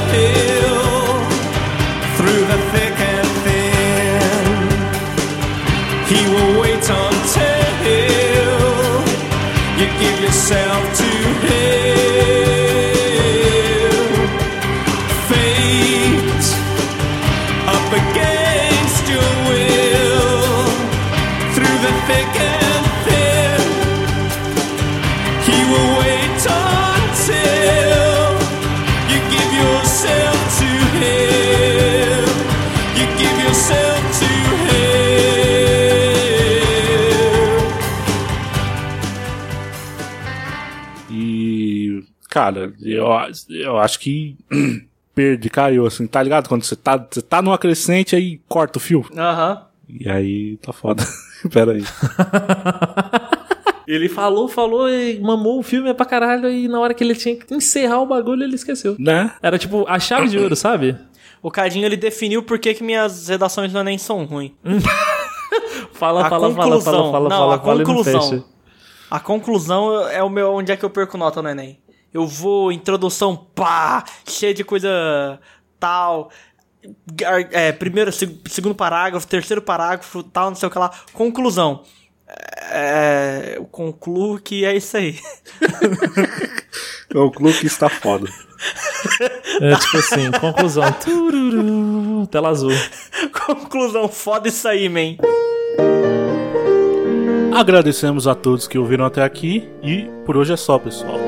through 2.16 2.44
the 2.52 2.58
thick 2.72 2.96
and 3.14 3.28
thin. 3.44 4.46
He 6.10 6.20
will 6.32 6.52
wait 6.60 6.77
cara, 42.28 42.72
eu, 42.82 43.06
eu 43.50 43.78
acho 43.78 43.98
que 44.00 44.36
perde, 45.14 45.48
caiu, 45.50 45.86
assim, 45.86 46.06
tá 46.06 46.22
ligado? 46.22 46.48
Quando 46.48 46.62
você 46.64 46.76
tá, 46.76 46.96
você 47.10 47.22
tá 47.22 47.42
numa 47.42 47.58
crescente, 47.58 48.14
aí 48.14 48.40
corta 48.48 48.78
o 48.78 48.80
fio. 48.80 49.04
Aham. 49.16 49.62
E 49.88 50.08
aí 50.08 50.56
tá 50.58 50.72
foda. 50.72 51.02
Pera 51.52 51.72
aí. 51.72 51.82
Ele 53.86 54.08
falou, 54.08 54.48
falou 54.48 54.88
e 54.88 55.18
mamou 55.18 55.58
o 55.58 55.62
filme 55.62 55.92
pra 55.94 56.04
caralho 56.04 56.50
e 56.50 56.68
na 56.68 56.78
hora 56.78 56.92
que 56.92 57.02
ele 57.02 57.14
tinha 57.14 57.34
que 57.36 57.54
encerrar 57.54 58.00
o 58.02 58.06
bagulho 58.06 58.42
ele 58.44 58.54
esqueceu. 58.54 58.94
Né? 58.98 59.32
Era 59.42 59.58
tipo 59.58 59.86
a 59.88 59.98
chave 59.98 60.28
de 60.28 60.38
ouro, 60.38 60.54
sabe? 60.54 60.94
O 61.42 61.50
Cadinho 61.50 61.86
ele 61.86 61.96
definiu 61.96 62.42
por 62.42 62.58
que, 62.58 62.74
que 62.74 62.84
minhas 62.84 63.28
redações 63.28 63.72
do 63.72 63.78
Enem 63.78 63.96
são 63.96 64.24
ruins. 64.26 64.52
Fala, 65.92 66.26
A 66.26 66.28
fala, 66.28 66.28
fala, 66.28 66.54
fala, 66.54 66.76
conclusão. 66.76 67.12
fala, 67.12 67.28
Não, 67.28 67.36
fala, 67.38 67.56
a 67.56 67.58
fala 67.58 67.84
conclusão. 67.84 68.44
A 69.10 69.18
conclusão 69.18 70.08
é 70.08 70.22
o 70.22 70.28
meu 70.28 70.52
onde 70.52 70.70
é 70.70 70.76
que 70.76 70.84
eu 70.84 70.90
perco 70.90 71.16
nota 71.16 71.40
no 71.42 71.48
Enem. 71.48 71.78
Eu 72.12 72.26
vou, 72.26 72.72
introdução, 72.72 73.36
pá, 73.36 74.04
cheia 74.26 74.54
de 74.54 74.64
coisa 74.64 75.38
tal. 75.78 76.30
É, 77.52 77.72
primeiro, 77.72 78.10
seg- 78.12 78.40
segundo 78.48 78.74
parágrafo, 78.74 79.26
terceiro 79.26 79.60
parágrafo, 79.60 80.22
tal, 80.22 80.48
não 80.50 80.54
sei 80.56 80.68
o 80.68 80.70
que 80.72 80.78
lá. 80.78 80.90
Conclusão. 81.12 81.82
É, 82.70 83.54
eu 83.56 83.64
concluo 83.64 84.38
que 84.38 84.64
é 84.64 84.76
isso 84.76 84.96
aí. 84.96 85.18
O 87.14 87.30
clube 87.30 87.64
está 87.66 87.88
foda. 87.88 88.28
É 89.62 89.74
tipo 89.76 89.96
assim, 89.96 90.30
conclusão. 90.32 90.92
Tururu, 90.92 92.26
tela 92.26 92.50
azul. 92.50 92.70
conclusão, 93.46 94.08
foda 94.08 94.48
isso 94.48 94.68
aí, 94.68 94.88
man. 94.88 95.16
Agradecemos 97.54 98.26
a 98.26 98.34
todos 98.34 98.68
que 98.68 98.78
ouviram 98.78 99.04
até 99.06 99.22
aqui 99.22 99.68
e 99.82 100.08
por 100.26 100.36
hoje 100.36 100.52
é 100.52 100.56
só, 100.56 100.78
pessoal. 100.78 101.18